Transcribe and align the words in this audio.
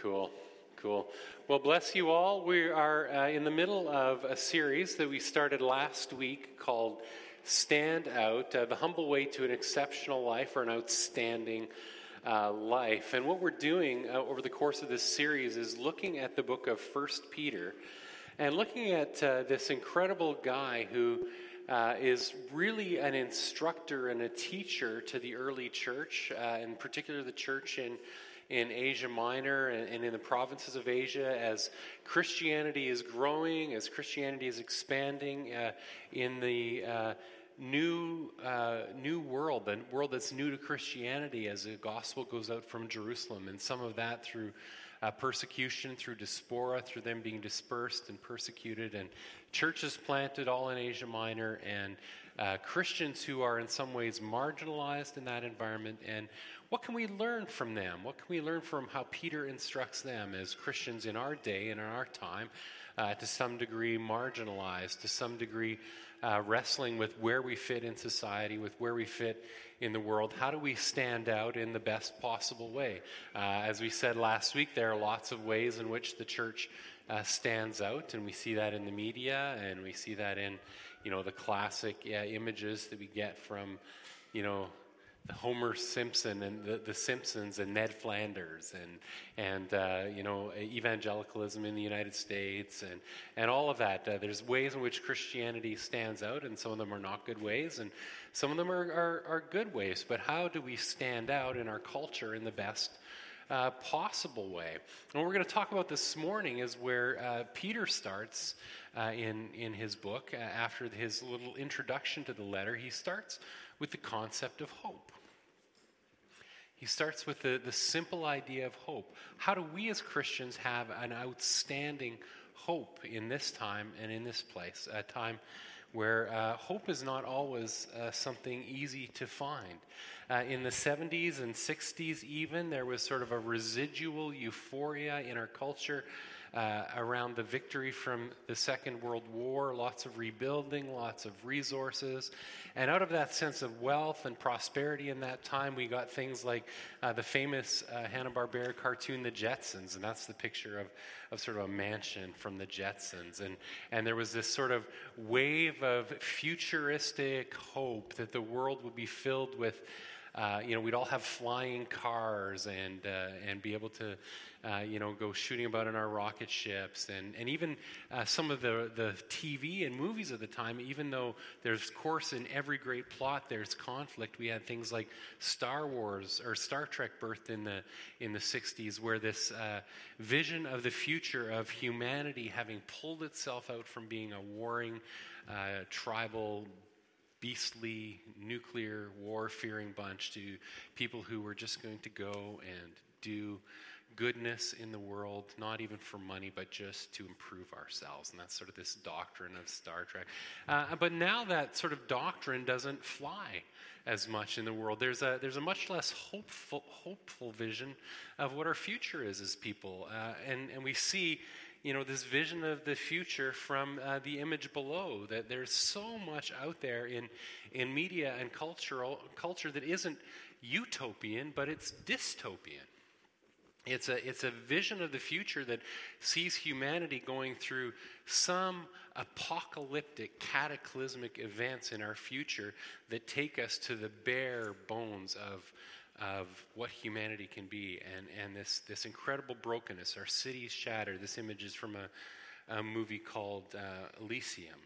Cool, 0.00 0.30
cool. 0.76 1.08
Well, 1.46 1.58
bless 1.58 1.94
you 1.94 2.10
all. 2.10 2.42
We 2.42 2.70
are 2.70 3.10
uh, 3.10 3.28
in 3.28 3.44
the 3.44 3.50
middle 3.50 3.86
of 3.86 4.24
a 4.24 4.34
series 4.34 4.96
that 4.96 5.10
we 5.10 5.20
started 5.20 5.60
last 5.60 6.14
week 6.14 6.58
called 6.58 7.02
Stand 7.44 8.08
Out 8.08 8.54
uh, 8.54 8.64
The 8.64 8.76
Humble 8.76 9.10
Way 9.10 9.26
to 9.26 9.44
an 9.44 9.50
Exceptional 9.50 10.24
Life 10.24 10.56
or 10.56 10.62
an 10.62 10.70
Outstanding 10.70 11.68
uh, 12.26 12.50
Life. 12.50 13.12
And 13.12 13.26
what 13.26 13.42
we're 13.42 13.50
doing 13.50 14.06
uh, 14.08 14.20
over 14.20 14.40
the 14.40 14.48
course 14.48 14.80
of 14.80 14.88
this 14.88 15.02
series 15.02 15.58
is 15.58 15.76
looking 15.76 16.18
at 16.18 16.34
the 16.34 16.42
book 16.42 16.66
of 16.66 16.80
First 16.80 17.30
Peter 17.30 17.74
and 18.38 18.54
looking 18.54 18.92
at 18.92 19.22
uh, 19.22 19.42
this 19.42 19.68
incredible 19.68 20.38
guy 20.42 20.88
who. 20.90 21.26
Uh, 21.68 21.94
is 22.00 22.34
really 22.52 22.98
an 22.98 23.14
instructor 23.14 24.08
and 24.08 24.22
a 24.22 24.28
teacher 24.28 25.00
to 25.00 25.20
the 25.20 25.36
early 25.36 25.68
church, 25.68 26.32
in 26.60 26.74
particular 26.74 27.22
the 27.22 27.30
church 27.30 27.78
in 27.78 27.96
in 28.50 28.70
Asia 28.72 29.08
Minor 29.08 29.68
and, 29.68 30.04
in 30.04 30.12
the 30.12 30.18
provinces 30.18 30.74
of 30.76 30.88
Asia 30.88 31.40
as 31.40 31.70
Christianity 32.04 32.88
is 32.88 33.00
growing, 33.00 33.74
as 33.74 33.88
Christianity 33.88 34.48
is 34.48 34.58
expanding 34.58 35.54
uh, 35.54 35.72
in 36.12 36.40
the 36.40 36.84
uh, 36.84 37.14
new, 37.58 38.32
uh, 38.44 38.80
new 39.00 39.20
world, 39.20 39.66
the 39.66 39.78
world 39.92 40.10
that's 40.10 40.32
new 40.32 40.50
to 40.50 40.58
Christianity 40.58 41.48
as 41.48 41.64
the 41.64 41.76
gospel 41.76 42.24
goes 42.24 42.50
out 42.50 42.64
from 42.64 42.88
Jerusalem, 42.88 43.46
and 43.48 43.60
some 43.60 43.80
of 43.82 43.94
that 43.96 44.24
through 44.24 44.52
uh, 45.02 45.10
persecution, 45.12 45.94
through 45.96 46.16
diaspora, 46.16 46.82
through 46.82 47.02
them 47.02 47.20
being 47.22 47.40
dispersed 47.40 48.08
and 48.08 48.20
persecuted, 48.20 48.94
and 48.94 49.08
churches 49.52 49.96
planted 49.96 50.48
all 50.48 50.70
in 50.70 50.76
Asia 50.76 51.06
Minor, 51.06 51.60
and 51.64 51.96
uh, 52.38 52.56
Christians 52.64 53.22
who 53.22 53.42
are 53.42 53.58
in 53.60 53.68
some 53.68 53.92
ways 53.92 54.20
marginalized 54.20 55.16
in 55.16 55.24
that 55.26 55.44
environment. 55.44 55.98
And 56.06 56.28
what 56.70 56.84
can 56.84 56.94
we 56.94 57.08
learn 57.08 57.46
from 57.46 57.74
them? 57.74 58.04
What 58.04 58.16
can 58.16 58.26
we 58.28 58.40
learn 58.40 58.60
from 58.60 58.86
how 58.86 59.04
Peter 59.10 59.44
instructs 59.46 60.02
them 60.02 60.34
as 60.34 60.54
Christians 60.54 61.04
in 61.04 61.16
our 61.16 61.34
day 61.34 61.70
and 61.70 61.80
in 61.80 61.86
our 61.86 62.06
time, 62.06 62.48
uh, 62.96 63.14
to 63.14 63.26
some 63.26 63.58
degree 63.58 63.98
marginalized, 63.98 65.00
to 65.00 65.08
some 65.08 65.36
degree 65.36 65.78
uh, 66.22 66.42
wrestling 66.46 66.96
with 66.96 67.18
where 67.18 67.42
we 67.42 67.56
fit 67.56 67.82
in 67.82 67.96
society, 67.96 68.56
with 68.56 68.72
where 68.78 68.94
we 68.94 69.04
fit 69.04 69.44
in 69.80 69.92
the 69.92 69.98
world? 69.98 70.32
How 70.38 70.52
do 70.52 70.58
we 70.58 70.76
stand 70.76 71.28
out 71.28 71.56
in 71.56 71.72
the 71.72 71.80
best 71.80 72.20
possible 72.20 72.70
way? 72.70 73.00
Uh, 73.34 73.38
as 73.38 73.80
we 73.80 73.90
said 73.90 74.16
last 74.16 74.54
week, 74.54 74.68
there 74.76 74.92
are 74.92 74.96
lots 74.96 75.32
of 75.32 75.44
ways 75.44 75.80
in 75.80 75.88
which 75.88 76.18
the 76.18 76.24
church 76.24 76.70
uh, 77.08 77.24
stands 77.24 77.80
out, 77.80 78.14
and 78.14 78.24
we 78.24 78.32
see 78.32 78.54
that 78.54 78.74
in 78.74 78.84
the 78.84 78.92
media, 78.92 79.58
and 79.60 79.82
we 79.82 79.92
see 79.92 80.14
that 80.14 80.38
in, 80.38 80.56
you 81.02 81.10
know, 81.10 81.24
the 81.24 81.32
classic 81.32 82.06
images 82.06 82.86
that 82.88 83.00
we 83.00 83.06
get 83.06 83.38
from, 83.38 83.80
you 84.32 84.44
know, 84.44 84.66
Homer 85.32 85.74
Simpson 85.74 86.42
and 86.42 86.64
the, 86.64 86.80
the 86.84 86.94
Simpsons 86.94 87.58
and 87.58 87.74
Ned 87.74 87.94
Flanders 87.94 88.72
and 88.74 88.98
and 89.36 89.72
uh, 89.74 90.02
you 90.14 90.22
know 90.22 90.52
evangelicalism 90.58 91.64
in 91.64 91.74
the 91.74 91.82
United 91.82 92.14
States 92.14 92.82
and 92.82 93.00
and 93.36 93.50
all 93.50 93.70
of 93.70 93.78
that. 93.78 94.06
Uh, 94.06 94.18
there's 94.18 94.46
ways 94.46 94.74
in 94.74 94.80
which 94.80 95.02
Christianity 95.02 95.76
stands 95.76 96.22
out, 96.22 96.44
and 96.44 96.58
some 96.58 96.72
of 96.72 96.78
them 96.78 96.92
are 96.92 96.98
not 96.98 97.24
good 97.26 97.40
ways, 97.40 97.78
and 97.78 97.90
some 98.32 98.50
of 98.50 98.56
them 98.56 98.70
are, 98.70 98.80
are, 98.80 99.24
are 99.28 99.44
good 99.50 99.72
ways. 99.74 100.04
But 100.06 100.20
how 100.20 100.48
do 100.48 100.60
we 100.60 100.76
stand 100.76 101.30
out 101.30 101.56
in 101.56 101.68
our 101.68 101.78
culture 101.78 102.34
in 102.34 102.44
the 102.44 102.52
best? 102.52 102.90
Uh, 103.50 103.70
possible 103.82 104.48
way. 104.48 104.76
And 105.12 105.20
what 105.20 105.26
we're 105.26 105.32
going 105.32 105.44
to 105.44 105.50
talk 105.50 105.72
about 105.72 105.88
this 105.88 106.16
morning 106.16 106.60
is 106.60 106.74
where 106.74 107.18
uh, 107.20 107.42
Peter 107.52 107.84
starts 107.84 108.54
uh, 108.96 109.10
in, 109.12 109.48
in 109.54 109.72
his 109.72 109.96
book. 109.96 110.30
Uh, 110.32 110.36
after 110.36 110.88
his 110.88 111.20
little 111.20 111.56
introduction 111.56 112.22
to 112.22 112.32
the 112.32 112.44
letter, 112.44 112.76
he 112.76 112.90
starts 112.90 113.40
with 113.80 113.90
the 113.90 113.96
concept 113.96 114.60
of 114.60 114.70
hope. 114.70 115.10
He 116.76 116.86
starts 116.86 117.26
with 117.26 117.42
the, 117.42 117.60
the 117.62 117.72
simple 117.72 118.24
idea 118.24 118.66
of 118.66 118.74
hope. 118.74 119.14
How 119.36 119.54
do 119.54 119.64
we 119.74 119.90
as 119.90 120.00
Christians 120.00 120.56
have 120.58 120.86
an 121.02 121.12
outstanding 121.12 122.16
hope 122.54 123.00
in 123.04 123.28
this 123.28 123.50
time 123.50 123.92
and 124.02 124.12
in 124.12 124.24
this 124.24 124.40
place? 124.40 124.88
A 124.92 125.02
time 125.02 125.40
where 125.92 126.32
uh, 126.32 126.56
hope 126.56 126.88
is 126.88 127.02
not 127.02 127.24
always 127.24 127.88
uh, 128.00 128.10
something 128.12 128.64
easy 128.68 129.08
to 129.14 129.26
find. 129.26 129.78
Uh, 130.30 130.42
in 130.48 130.62
the 130.62 130.70
70s 130.70 131.42
and 131.42 131.54
60s, 131.54 132.22
even, 132.22 132.70
there 132.70 132.86
was 132.86 133.02
sort 133.02 133.22
of 133.22 133.32
a 133.32 133.38
residual 133.38 134.32
euphoria 134.32 135.20
in 135.20 135.36
our 135.36 135.48
culture 135.48 136.04
uh, 136.52 136.82
around 136.96 137.36
the 137.36 137.42
victory 137.42 137.92
from 137.92 138.30
the 138.48 138.56
Second 138.56 139.00
World 139.02 139.22
War, 139.32 139.74
lots 139.74 140.04
of 140.06 140.18
rebuilding, 140.18 140.92
lots 140.92 141.24
of 141.24 141.32
resources. 141.44 142.30
And 142.74 142.90
out 142.90 143.02
of 143.02 143.10
that 143.10 143.34
sense 143.34 143.62
of 143.62 143.80
wealth 143.80 144.26
and 144.26 144.38
prosperity 144.38 145.10
in 145.10 145.20
that 145.20 145.44
time, 145.44 145.76
we 145.76 145.86
got 145.86 146.10
things 146.10 146.44
like 146.44 146.64
uh, 147.02 147.12
the 147.12 147.22
famous 147.22 147.84
uh, 147.92 148.08
Hanna-Barbera 148.08 148.76
cartoon, 148.76 149.22
The 149.22 149.30
Jetsons. 149.30 149.94
And 149.94 150.02
that's 150.02 150.26
the 150.26 150.34
picture 150.34 150.78
of, 150.78 150.86
of 151.30 151.40
sort 151.40 151.56
of 151.56 151.64
a 151.64 151.68
mansion 151.68 152.32
from 152.36 152.58
The 152.58 152.66
Jetsons. 152.66 153.40
And, 153.40 153.56
and 153.92 154.06
there 154.06 154.16
was 154.16 154.32
this 154.32 154.52
sort 154.52 154.72
of 154.72 154.86
wave 155.16 155.82
of 155.82 156.08
futuristic 156.20 157.54
hope 157.54 158.14
that 158.14 158.32
the 158.32 158.40
world 158.40 158.82
would 158.82 158.96
be 158.96 159.06
filled 159.06 159.56
with 159.56 159.80
uh, 160.34 160.60
you 160.64 160.74
know, 160.74 160.80
we'd 160.80 160.94
all 160.94 161.04
have 161.06 161.22
flying 161.22 161.84
cars 161.86 162.66
and, 162.66 163.00
uh, 163.04 163.28
and 163.48 163.60
be 163.60 163.72
able 163.72 163.88
to, 163.88 164.16
uh, 164.64 164.80
you 164.86 165.00
know, 165.00 165.12
go 165.12 165.32
shooting 165.32 165.66
about 165.66 165.88
in 165.88 165.96
our 165.96 166.08
rocket 166.08 166.48
ships. 166.48 167.08
And, 167.08 167.34
and 167.36 167.48
even 167.48 167.76
uh, 168.12 168.24
some 168.24 168.50
of 168.50 168.60
the, 168.60 168.90
the 168.94 169.14
TV 169.28 169.86
and 169.86 169.94
movies 169.94 170.30
of 170.30 170.38
the 170.38 170.46
time, 170.46 170.80
even 170.80 171.10
though 171.10 171.34
there's, 171.62 171.88
of 171.88 171.94
course, 171.96 172.32
in 172.32 172.46
every 172.54 172.78
great 172.78 173.10
plot, 173.10 173.48
there's 173.48 173.74
conflict. 173.74 174.38
We 174.38 174.46
had 174.46 174.66
things 174.66 174.92
like 174.92 175.08
Star 175.40 175.86
Wars 175.86 176.40
or 176.44 176.54
Star 176.54 176.86
Trek 176.86 177.10
birthed 177.20 177.50
in 177.50 177.64
the, 177.64 177.82
in 178.20 178.32
the 178.32 178.38
60s, 178.38 179.00
where 179.00 179.18
this 179.18 179.50
uh, 179.50 179.80
vision 180.20 180.64
of 180.64 180.84
the 180.84 180.90
future 180.90 181.50
of 181.50 181.68
humanity 181.68 182.52
having 182.54 182.80
pulled 183.00 183.24
itself 183.24 183.68
out 183.68 183.88
from 183.88 184.06
being 184.06 184.32
a 184.32 184.40
warring, 184.40 185.00
tribal, 185.90 186.64
beastly 187.40 188.20
nuclear 188.40 189.08
war 189.20 189.48
fearing 189.48 189.92
bunch 189.96 190.32
to 190.34 190.56
people 190.94 191.22
who 191.22 191.40
were 191.40 191.54
just 191.54 191.82
going 191.82 191.98
to 192.00 192.08
go 192.10 192.60
and 192.60 192.92
do 193.22 193.58
goodness 194.16 194.74
in 194.74 194.92
the 194.92 194.98
world, 194.98 195.44
not 195.58 195.80
even 195.80 195.96
for 195.96 196.18
money, 196.18 196.50
but 196.54 196.70
just 196.70 197.12
to 197.14 197.26
improve 197.26 197.72
ourselves. 197.72 198.30
And 198.30 198.40
that's 198.40 198.54
sort 198.54 198.68
of 198.68 198.76
this 198.76 198.94
doctrine 198.96 199.52
of 199.56 199.68
Star 199.68 200.04
Trek. 200.04 200.26
Uh, 200.68 200.96
but 200.98 201.12
now 201.12 201.44
that 201.44 201.76
sort 201.76 201.92
of 201.92 202.06
doctrine 202.06 202.64
doesn't 202.64 203.04
fly 203.04 203.62
as 204.06 204.28
much 204.28 204.58
in 204.58 204.64
the 204.64 204.72
world. 204.72 204.98
There's 204.98 205.22
a, 205.22 205.38
there's 205.40 205.56
a 205.56 205.60
much 205.60 205.90
less 205.90 206.10
hopeful, 206.10 206.82
hopeful 206.88 207.52
vision 207.52 207.94
of 208.38 208.54
what 208.54 208.66
our 208.66 208.74
future 208.74 209.22
is 209.22 209.40
as 209.40 209.54
people. 209.54 210.08
Uh, 210.10 210.32
and, 210.46 210.70
and 210.70 210.82
we 210.82 210.94
see 210.94 211.40
you 211.82 211.94
know, 211.94 212.04
this 212.04 212.24
vision 212.24 212.62
of 212.64 212.84
the 212.84 212.94
future 212.94 213.52
from 213.52 213.98
uh, 214.04 214.18
the 214.22 214.38
image 214.38 214.72
below. 214.72 215.26
That 215.28 215.48
there's 215.48 215.72
so 215.72 216.18
much 216.18 216.52
out 216.62 216.80
there 216.80 217.06
in, 217.06 217.28
in 217.72 217.94
media 217.94 218.34
and 218.38 218.52
cultural 218.52 219.20
culture 219.34 219.70
that 219.70 219.84
isn't 219.84 220.18
utopian, 220.60 221.52
but 221.54 221.68
it's 221.68 221.92
dystopian. 222.04 222.86
It's 223.86 224.10
a, 224.10 224.28
it's 224.28 224.44
a 224.44 224.50
vision 224.50 225.00
of 225.00 225.10
the 225.10 225.18
future 225.18 225.64
that 225.64 225.80
sees 226.20 226.54
humanity 226.54 227.22
going 227.24 227.54
through 227.54 227.92
some 228.26 228.86
apocalyptic, 229.16 230.38
cataclysmic 230.38 231.38
events 231.38 231.90
in 231.90 232.02
our 232.02 232.14
future 232.14 232.74
that 233.08 233.26
take 233.26 233.58
us 233.58 233.78
to 233.78 233.96
the 233.96 234.10
bare 234.24 234.74
bones 234.86 235.34
of 235.34 235.72
of 236.20 236.46
what 236.74 236.90
humanity 236.90 237.48
can 237.52 237.66
be 237.66 238.00
and, 238.16 238.26
and 238.42 238.54
this, 238.54 238.82
this 238.86 239.06
incredible 239.06 239.56
brokenness. 239.62 240.16
Our 240.18 240.26
cities 240.26 240.70
shattered. 240.70 241.20
This 241.20 241.38
image 241.38 241.64
is 241.64 241.74
from 241.74 241.96
a, 241.96 242.74
a 242.76 242.82
movie 242.82 243.18
called 243.18 243.74
uh, 243.74 244.24
Elysium. 244.24 244.78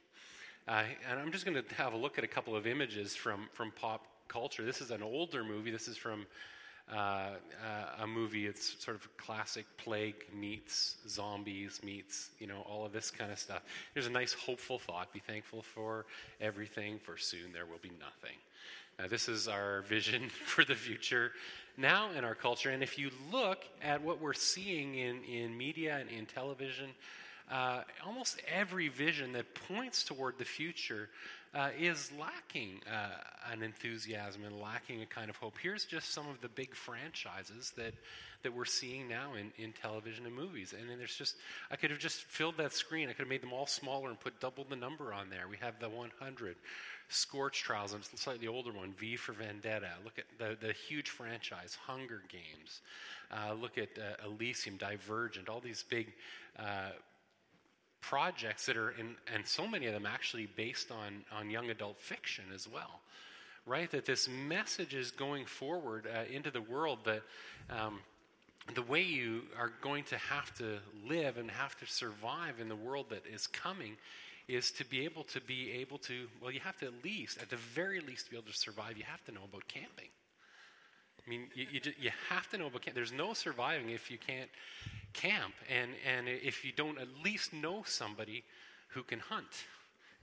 Uh, 0.66 0.84
and 1.10 1.18
I'm 1.18 1.32
just 1.32 1.44
going 1.44 1.60
to 1.62 1.74
have 1.74 1.92
a 1.92 1.96
look 1.96 2.18
at 2.18 2.24
a 2.24 2.28
couple 2.28 2.54
of 2.56 2.66
images 2.66 3.14
from, 3.14 3.48
from 3.52 3.72
pop 3.72 4.06
culture. 4.28 4.64
This 4.64 4.80
is 4.80 4.90
an 4.90 5.02
older 5.02 5.44
movie. 5.44 5.70
This 5.70 5.88
is 5.88 5.96
from 5.96 6.26
uh, 6.92 6.96
uh 6.96 8.02
a 8.02 8.06
movie. 8.06 8.46
It's 8.46 8.82
sort 8.82 8.96
of 8.96 9.16
classic 9.16 9.64
plague 9.78 10.26
meets 10.34 10.96
zombies 11.08 11.80
meets 11.82 12.30
you 12.38 12.46
know 12.46 12.60
all 12.68 12.84
of 12.84 12.92
this 12.92 13.10
kind 13.10 13.32
of 13.32 13.38
stuff. 13.38 13.62
There's 13.94 14.06
a 14.06 14.10
nice 14.10 14.34
hopeful 14.34 14.78
thought. 14.78 15.12
Be 15.12 15.18
thankful 15.18 15.62
for 15.62 16.04
everything, 16.42 16.98
for 16.98 17.16
soon 17.16 17.52
there 17.54 17.64
will 17.64 17.80
be 17.80 17.92
nothing. 17.98 18.36
Uh, 18.98 19.08
this 19.08 19.28
is 19.28 19.48
our 19.48 19.82
vision 19.82 20.28
for 20.46 20.64
the 20.64 20.74
future 20.74 21.32
now 21.76 22.10
in 22.16 22.24
our 22.24 22.34
culture. 22.34 22.70
And 22.70 22.82
if 22.82 22.98
you 22.98 23.10
look 23.32 23.64
at 23.82 24.02
what 24.02 24.20
we're 24.20 24.32
seeing 24.32 24.94
in, 24.94 25.22
in 25.24 25.56
media 25.56 25.98
and 25.98 26.08
in 26.10 26.26
television, 26.26 26.90
uh, 27.50 27.82
almost 28.06 28.40
every 28.52 28.88
vision 28.88 29.32
that 29.32 29.46
points 29.68 30.04
toward 30.04 30.38
the 30.38 30.44
future 30.44 31.08
uh, 31.54 31.70
is 31.78 32.10
lacking 32.18 32.80
uh, 32.90 33.52
an 33.52 33.62
enthusiasm 33.62 34.44
and 34.44 34.60
lacking 34.60 35.02
a 35.02 35.06
kind 35.06 35.28
of 35.28 35.36
hope. 35.36 35.54
Here's 35.60 35.84
just 35.84 36.12
some 36.12 36.28
of 36.28 36.40
the 36.40 36.48
big 36.48 36.74
franchises 36.74 37.72
that, 37.76 37.94
that 38.42 38.52
we're 38.52 38.64
seeing 38.64 39.08
now 39.08 39.34
in, 39.34 39.52
in 39.62 39.72
television 39.72 40.26
and 40.26 40.34
movies. 40.34 40.74
And 40.78 40.88
then 40.88 40.98
there's 40.98 41.16
just, 41.16 41.36
I 41.70 41.76
could 41.76 41.90
have 41.90 42.00
just 42.00 42.22
filled 42.22 42.56
that 42.56 42.72
screen. 42.72 43.08
I 43.08 43.12
could 43.12 43.20
have 43.20 43.28
made 43.28 43.42
them 43.42 43.52
all 43.52 43.66
smaller 43.66 44.08
and 44.08 44.18
put 44.18 44.40
double 44.40 44.64
the 44.68 44.76
number 44.76 45.12
on 45.12 45.30
there. 45.30 45.46
We 45.48 45.56
have 45.58 45.78
the 45.78 45.88
100. 45.88 46.56
Scorch 47.14 47.62
Trials, 47.62 47.92
and 47.92 48.02
a 48.02 48.16
slightly 48.16 48.48
older 48.48 48.72
one, 48.72 48.92
V 48.92 49.16
for 49.16 49.32
Vendetta. 49.32 49.90
Look 50.04 50.18
at 50.18 50.24
the, 50.38 50.66
the 50.66 50.72
huge 50.72 51.10
franchise, 51.10 51.78
Hunger 51.86 52.22
Games. 52.28 52.80
Uh, 53.30 53.54
look 53.54 53.78
at 53.78 53.90
uh, 53.98 54.26
Elysium, 54.26 54.76
Divergent, 54.76 55.48
all 55.48 55.60
these 55.60 55.84
big 55.88 56.12
uh, 56.58 56.90
projects 58.00 58.66
that 58.66 58.76
are, 58.76 58.90
in, 58.90 59.14
and 59.32 59.46
so 59.46 59.66
many 59.66 59.86
of 59.86 59.92
them 59.94 60.06
actually 60.06 60.46
based 60.56 60.90
on, 60.90 61.24
on 61.32 61.50
young 61.50 61.70
adult 61.70 62.00
fiction 62.00 62.44
as 62.54 62.68
well. 62.68 63.00
Right? 63.66 63.90
That 63.92 64.04
this 64.04 64.28
message 64.28 64.94
is 64.94 65.10
going 65.10 65.46
forward 65.46 66.06
uh, 66.06 66.24
into 66.30 66.50
the 66.50 66.62
world 66.62 66.98
that. 67.04 67.22
Um, 67.70 68.00
the 68.74 68.82
way 68.82 69.02
you 69.02 69.42
are 69.58 69.72
going 69.82 70.04
to 70.04 70.16
have 70.16 70.54
to 70.56 70.78
live 71.06 71.36
and 71.36 71.50
have 71.50 71.76
to 71.80 71.86
survive 71.86 72.60
in 72.60 72.70
the 72.70 72.74
world 72.76 73.10
that 73.10 73.26
is 73.26 73.46
coming 73.46 73.98
is 74.48 74.70
to 74.72 74.84
be 74.84 75.04
able 75.04 75.24
to 75.24 75.40
be 75.40 75.72
able 75.72 75.98
to, 75.98 76.26
well, 76.40 76.50
you 76.50 76.60
have 76.60 76.78
to 76.78 76.86
at 76.86 77.04
least, 77.04 77.40
at 77.40 77.50
the 77.50 77.56
very 77.56 78.00
least, 78.00 78.30
be 78.30 78.36
able 78.36 78.46
to 78.46 78.56
survive, 78.56 78.96
you 78.96 79.04
have 79.04 79.24
to 79.24 79.32
know 79.32 79.44
about 79.48 79.66
camping. 79.68 80.08
I 81.26 81.30
mean, 81.30 81.48
you, 81.54 81.66
you, 81.72 81.80
you 81.98 82.10
have 82.28 82.48
to 82.50 82.58
know 82.58 82.66
about 82.66 82.82
camp. 82.82 82.94
There's 82.94 83.12
no 83.12 83.32
surviving 83.32 83.90
if 83.90 84.10
you 84.10 84.18
can't 84.18 84.50
camp, 85.14 85.54
and, 85.70 85.92
and 86.06 86.28
if 86.28 86.64
you 86.64 86.72
don't 86.72 86.98
at 86.98 87.08
least 87.24 87.52
know 87.54 87.82
somebody 87.86 88.44
who 88.88 89.02
can 89.02 89.20
hunt. 89.20 89.64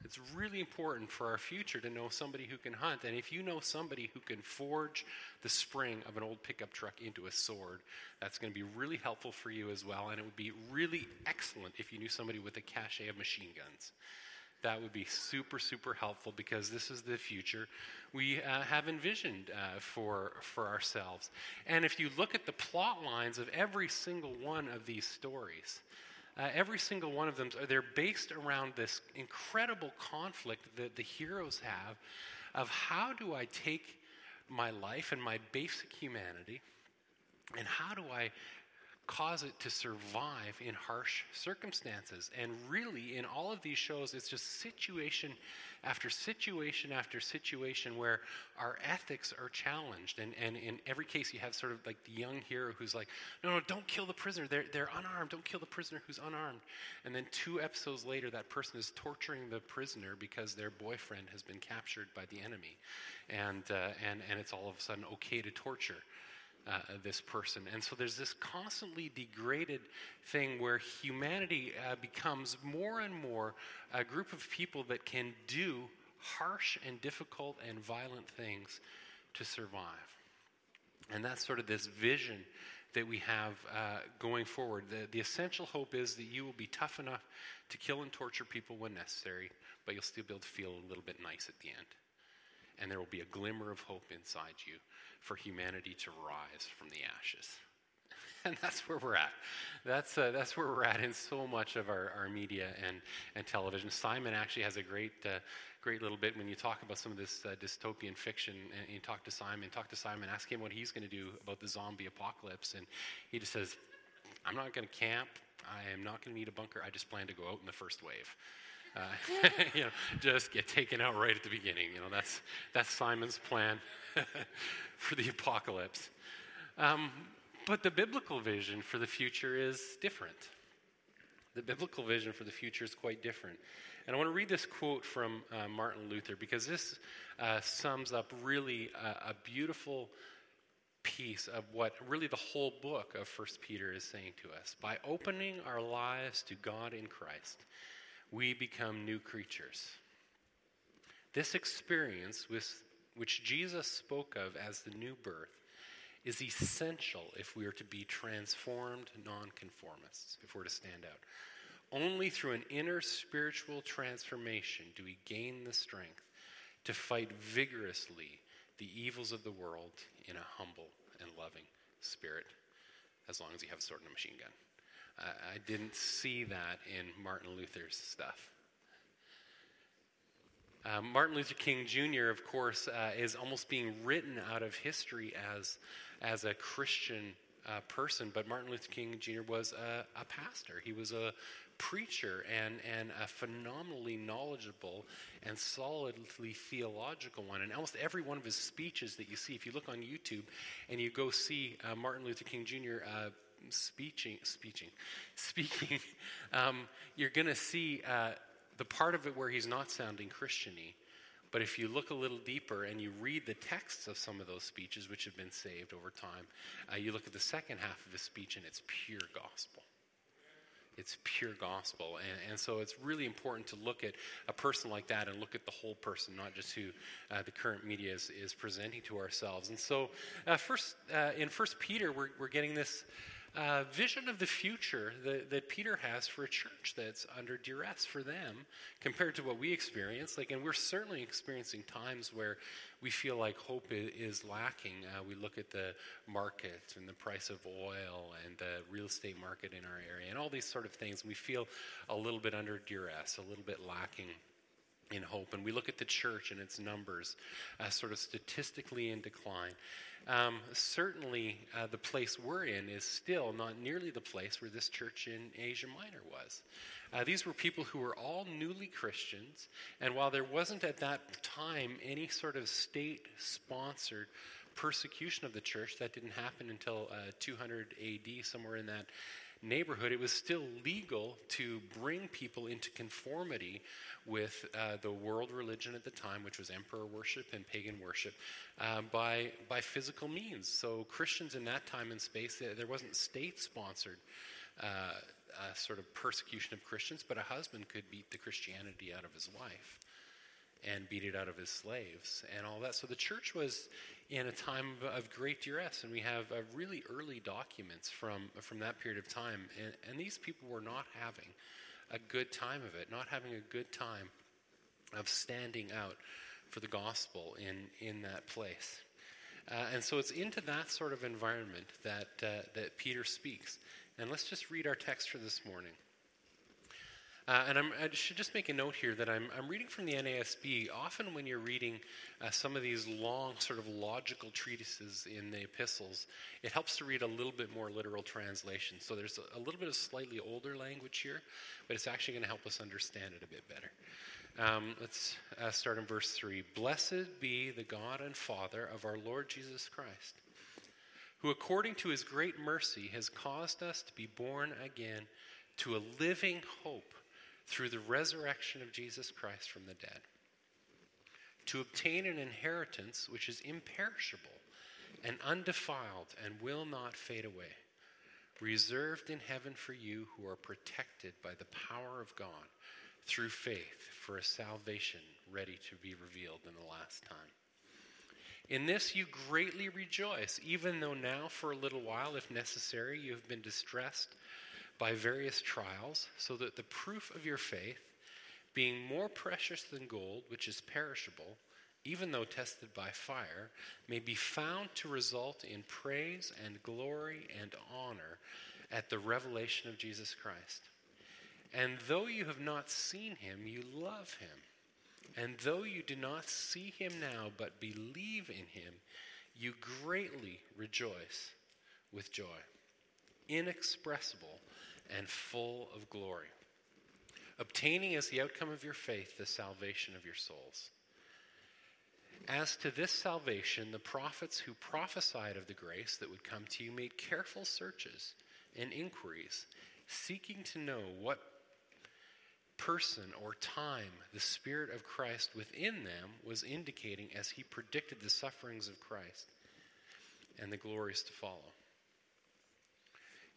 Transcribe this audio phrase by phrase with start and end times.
[0.03, 3.03] It's really important for our future to know somebody who can hunt.
[3.03, 5.06] And if you know somebody who can forge
[5.42, 7.80] the spring of an old pickup truck into a sword,
[8.19, 10.09] that's going to be really helpful for you as well.
[10.09, 13.50] And it would be really excellent if you knew somebody with a cache of machine
[13.56, 13.92] guns.
[14.63, 17.68] That would be super, super helpful because this is the future
[18.13, 21.31] we uh, have envisioned uh, for, for ourselves.
[21.65, 25.80] And if you look at the plot lines of every single one of these stories,
[26.38, 31.62] uh, every single one of them, they're based around this incredible conflict that the heroes
[31.63, 31.98] have
[32.56, 33.98] of how do I take
[34.50, 36.62] my life and my basic humanity
[37.57, 38.31] and how do I
[39.12, 42.31] cause it to survive in harsh circumstances.
[42.42, 45.34] And really, in all of these shows, it's just situation
[45.84, 48.22] after situation after situation where
[48.58, 50.19] our ethics are challenged.
[50.19, 53.08] And, and in every case, you have sort of like the young hero who's like,
[53.44, 54.48] no, no, don't kill the prisoner.
[54.48, 55.31] They're, they're unarmed.
[55.31, 56.60] Don't kill the prisoner who's unarmed.
[57.04, 61.42] And then two episodes later, that person is torturing the prisoner because their boyfriend has
[61.42, 62.78] been captured by the enemy.
[63.30, 65.98] And, uh, and, and it's all of a sudden okay to torture
[66.68, 67.63] uh, this person.
[67.74, 69.81] And so there's this constantly degraded
[70.25, 73.56] thing where humanity uh, becomes more and more
[73.94, 75.75] a group of people that can do
[76.19, 78.80] harsh and difficult and violent things
[79.34, 79.81] to survive.
[81.13, 82.38] And that's sort of this vision
[82.94, 84.86] that we have uh, going forward.
[84.90, 87.25] The, the essential hope is that you will be tough enough
[87.69, 89.50] to kill and torture people when necessary,
[89.86, 91.88] but you'll still be able to feel a little bit nice at the end.
[92.80, 94.75] And there will be a glimmer of hope inside you
[95.21, 97.47] for humanity to rise from the ashes.
[98.44, 99.29] And that's where we're at.
[99.85, 102.97] That's, uh, that's where we're at in so much of our, our media and,
[103.35, 103.91] and television.
[103.91, 105.38] Simon actually has a great, uh,
[105.83, 108.56] great little bit when you talk about some of this uh, dystopian fiction.
[108.79, 111.27] And you talk to Simon, talk to Simon, ask him what he's going to do
[111.44, 112.73] about the zombie apocalypse.
[112.75, 112.88] And
[113.29, 113.75] he just says,
[114.44, 115.29] I'm not going to camp.
[115.65, 116.81] I am not going to need a bunker.
[116.83, 118.35] I just plan to go out in the first wave.
[118.96, 119.00] Uh,
[119.74, 119.90] you know,
[120.20, 121.88] just get taken out right at the beginning.
[121.94, 122.42] You know, that's,
[122.74, 123.80] that's Simon's plan
[124.98, 126.10] for the apocalypse.
[126.78, 127.12] Um,
[127.68, 130.36] but the biblical vision for the future is different.
[131.56, 133.58] The biblical vision for the future is quite different.
[134.08, 136.98] And I want to read this quote from uh, Martin Luther because this
[137.40, 140.10] uh, sums up really a, a beautiful
[141.04, 144.76] piece of what really the whole book of First Peter is saying to us.
[144.82, 147.66] By opening our lives to God in Christ,
[148.31, 149.86] we become new creatures.
[151.33, 155.60] This experience, which Jesus spoke of as the new birth,
[156.24, 161.19] is essential if we are to be transformed nonconformists, if we're to stand out.
[161.92, 166.24] Only through an inner spiritual transformation do we gain the strength
[166.86, 168.39] to fight vigorously
[168.78, 169.92] the evils of the world
[170.28, 170.88] in a humble
[171.19, 171.66] and loving
[172.01, 172.45] spirit,
[173.30, 174.51] as long as you have a sword and a machine gun.
[175.21, 178.51] I didn't see that in Martin Luther's stuff.
[180.83, 185.33] Uh, Martin Luther King Jr., of course, uh, is almost being written out of history
[185.56, 185.78] as,
[186.23, 187.33] as a Christian
[187.68, 189.42] uh, person, but Martin Luther King Jr.
[189.47, 190.81] was a, a, pastor.
[190.83, 191.33] He was a
[191.78, 195.06] preacher and, and a phenomenally knowledgeable
[195.44, 197.61] and solidly theological one.
[197.61, 200.44] And almost every one of his speeches that you see, if you look on YouTube
[200.90, 203.06] and you go see uh, Martin Luther King Jr.
[203.69, 204.89] Speeching, speeching,
[205.35, 205.99] speaking,
[206.53, 208.31] um, you're going to see uh,
[208.77, 210.95] the part of it where he's not sounding Christiany.
[211.51, 214.47] But if you look a little deeper and you read the texts of some of
[214.47, 216.45] those speeches, which have been saved over time,
[216.91, 219.83] uh, you look at the second half of his speech and it's pure gospel.
[220.97, 222.18] It's pure gospel.
[222.18, 224.13] And, and so it's really important to look at
[224.47, 226.89] a person like that and look at the whole person, not just who
[227.31, 229.69] uh, the current media is, is presenting to ourselves.
[229.69, 230.09] And so,
[230.47, 233.03] uh, first, uh, in First Peter, we're, we're getting this
[233.56, 238.06] uh, vision of the future that, that Peter has for a church that's under duress
[238.06, 238.66] for them
[239.02, 240.38] compared to what we experience.
[240.38, 242.58] Like, and we're certainly experiencing times where
[243.02, 244.94] we feel like hope is lacking.
[245.06, 245.94] Uh, we look at the
[246.28, 250.38] market and the price of oil and the real estate market in our area and
[250.38, 251.26] all these sort of things.
[251.26, 251.68] We feel
[252.10, 254.28] a little bit under duress, a little bit lacking
[255.11, 255.53] in hope.
[255.53, 257.35] And we look at the church and its numbers
[257.80, 259.73] uh, sort of statistically in decline.
[260.27, 264.87] Um, certainly, uh, the place we're in is still not nearly the place where this
[264.87, 266.61] church in Asia Minor was.
[267.13, 269.68] Uh, these were people who were all newly Christians,
[269.99, 274.27] and while there wasn't at that time any sort of state sponsored
[274.75, 279.07] persecution of the church, that didn't happen until uh, 200 AD, somewhere in that
[279.61, 283.81] neighborhood, it was still legal to bring people into conformity
[284.25, 288.33] with uh, the world religion at the time, which was emperor worship and pagan worship,
[288.80, 290.68] uh, by, by physical means.
[290.68, 294.18] So, Christians in that time and space, there wasn't state sponsored.
[294.81, 295.13] Uh,
[295.75, 299.49] sort of persecution of Christians, but a husband could beat the Christianity out of his
[299.59, 299.99] wife
[300.90, 302.95] and beat it out of his slaves and all that.
[302.95, 303.90] So the church was
[304.30, 308.80] in a time of great duress, and we have uh, really early documents from from
[308.80, 311.49] that period of time, and, and these people were not having
[312.11, 314.30] a good time of it, not having a good time
[315.18, 316.15] of standing out
[316.69, 318.99] for the gospel in in that place.
[319.69, 323.77] Uh, and so it's into that sort of environment that uh, that Peter speaks.
[324.18, 325.91] And let's just read our text for this morning.
[327.48, 330.06] Uh, and I'm, i should just make a note here that I'm, I'm reading from
[330.06, 330.90] the NASB.
[330.95, 332.00] Often, when you're reading
[332.42, 336.28] uh, some of these long, sort of logical treatises in the epistles,
[336.62, 338.98] it helps to read a little bit more literal translation.
[339.00, 341.42] So there's a, a little bit of slightly older language here,
[341.88, 343.92] but it's actually going to help us understand it a bit better.
[344.60, 346.64] Um, let's uh, start in verse 3.
[346.76, 350.36] Blessed be the God and Father of our Lord Jesus Christ,
[351.42, 355.24] who according to his great mercy has caused us to be born again
[355.78, 357.14] to a living hope
[357.71, 360.19] through the resurrection of Jesus Christ from the dead,
[361.68, 364.49] to obtain an inheritance which is imperishable
[365.23, 367.71] and undefiled and will not fade away,
[368.59, 372.68] reserved in heaven for you who are protected by the power of God
[373.25, 377.37] through faith for a salvation ready to be revealed in the last time.
[378.69, 383.31] In this you greatly rejoice, even though now, for a little while, if necessary, you
[383.33, 384.30] have been distressed
[385.02, 387.98] by various trials, so that the proof of your faith,
[388.76, 391.58] being more precious than gold, which is perishable,
[392.06, 393.72] even though tested by fire,
[394.08, 398.38] may be found to result in praise and glory and honor
[398.92, 400.84] at the revelation of Jesus Christ.
[401.74, 404.50] And though you have not seen him, you love him.
[405.36, 408.94] And though you do not see him now, but believe in him,
[409.58, 411.50] you greatly rejoice
[412.14, 412.46] with joy,
[413.50, 414.60] inexpressible
[415.18, 416.47] and full of glory,
[417.59, 420.89] obtaining as the outcome of your faith the salvation of your souls.
[422.47, 426.83] As to this salvation, the prophets who prophesied of the grace that would come to
[426.83, 428.33] you made careful searches
[428.80, 429.65] and inquiries,
[430.07, 431.39] seeking to know what
[432.77, 438.30] person or time the Spirit of Christ within them was indicating as he predicted the
[438.30, 439.45] sufferings of Christ
[440.59, 441.61] and the glories to follow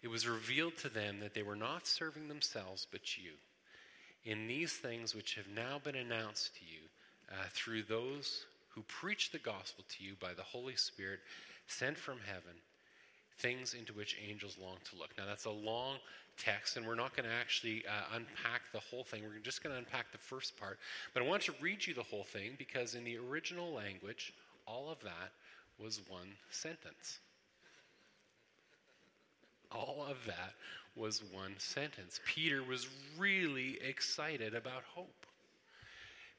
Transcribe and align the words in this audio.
it 0.04 0.10
was 0.10 0.28
revealed 0.28 0.76
to 0.76 0.90
them 0.90 1.18
that 1.20 1.32
they 1.32 1.42
were 1.42 1.56
not 1.56 1.86
serving 1.86 2.28
themselves 2.28 2.86
but 2.92 3.16
you. 3.16 3.30
In 4.26 4.46
these 4.46 4.74
things 4.74 5.14
which 5.14 5.34
have 5.34 5.48
now 5.48 5.80
been 5.82 5.96
announced 5.96 6.54
to 6.56 6.64
you 6.66 6.82
uh, 7.32 7.46
through 7.50 7.84
those 7.84 8.44
who 8.68 8.82
preach 8.82 9.32
the 9.32 9.38
gospel 9.38 9.82
to 9.88 10.04
you 10.04 10.12
by 10.20 10.34
the 10.34 10.42
Holy 10.42 10.76
Spirit 10.76 11.20
sent 11.68 11.96
from 11.96 12.18
heaven, 12.26 12.52
things 13.38 13.72
into 13.72 13.94
which 13.94 14.18
angels 14.28 14.58
long 14.62 14.76
to 14.90 14.98
look. 14.98 15.08
Now, 15.16 15.24
that's 15.26 15.46
a 15.46 15.50
long 15.50 15.96
text, 16.36 16.76
and 16.76 16.86
we're 16.86 16.96
not 16.96 17.16
going 17.16 17.26
to 17.28 17.34
actually 17.34 17.82
uh, 17.88 18.16
unpack 18.16 18.60
the 18.74 18.80
whole 18.80 19.04
thing. 19.04 19.22
We're 19.22 19.40
just 19.42 19.62
going 19.62 19.72
to 19.72 19.78
unpack 19.78 20.12
the 20.12 20.18
first 20.18 20.58
part. 20.58 20.78
But 21.14 21.22
I 21.22 21.26
want 21.26 21.42
to 21.44 21.54
read 21.62 21.86
you 21.86 21.94
the 21.94 22.02
whole 22.02 22.24
thing 22.24 22.56
because 22.58 22.94
in 22.94 23.04
the 23.04 23.16
original 23.16 23.72
language, 23.72 24.34
all 24.66 24.90
of 24.90 25.00
that 25.00 25.32
was 25.78 26.02
one 26.08 26.28
sentence. 26.50 27.20
All 29.74 30.06
of 30.08 30.24
that 30.26 30.52
was 30.96 31.22
one 31.32 31.54
sentence. 31.58 32.20
Peter 32.24 32.62
was 32.62 32.88
really 33.18 33.78
excited 33.82 34.54
about 34.54 34.82
hope. 34.94 35.26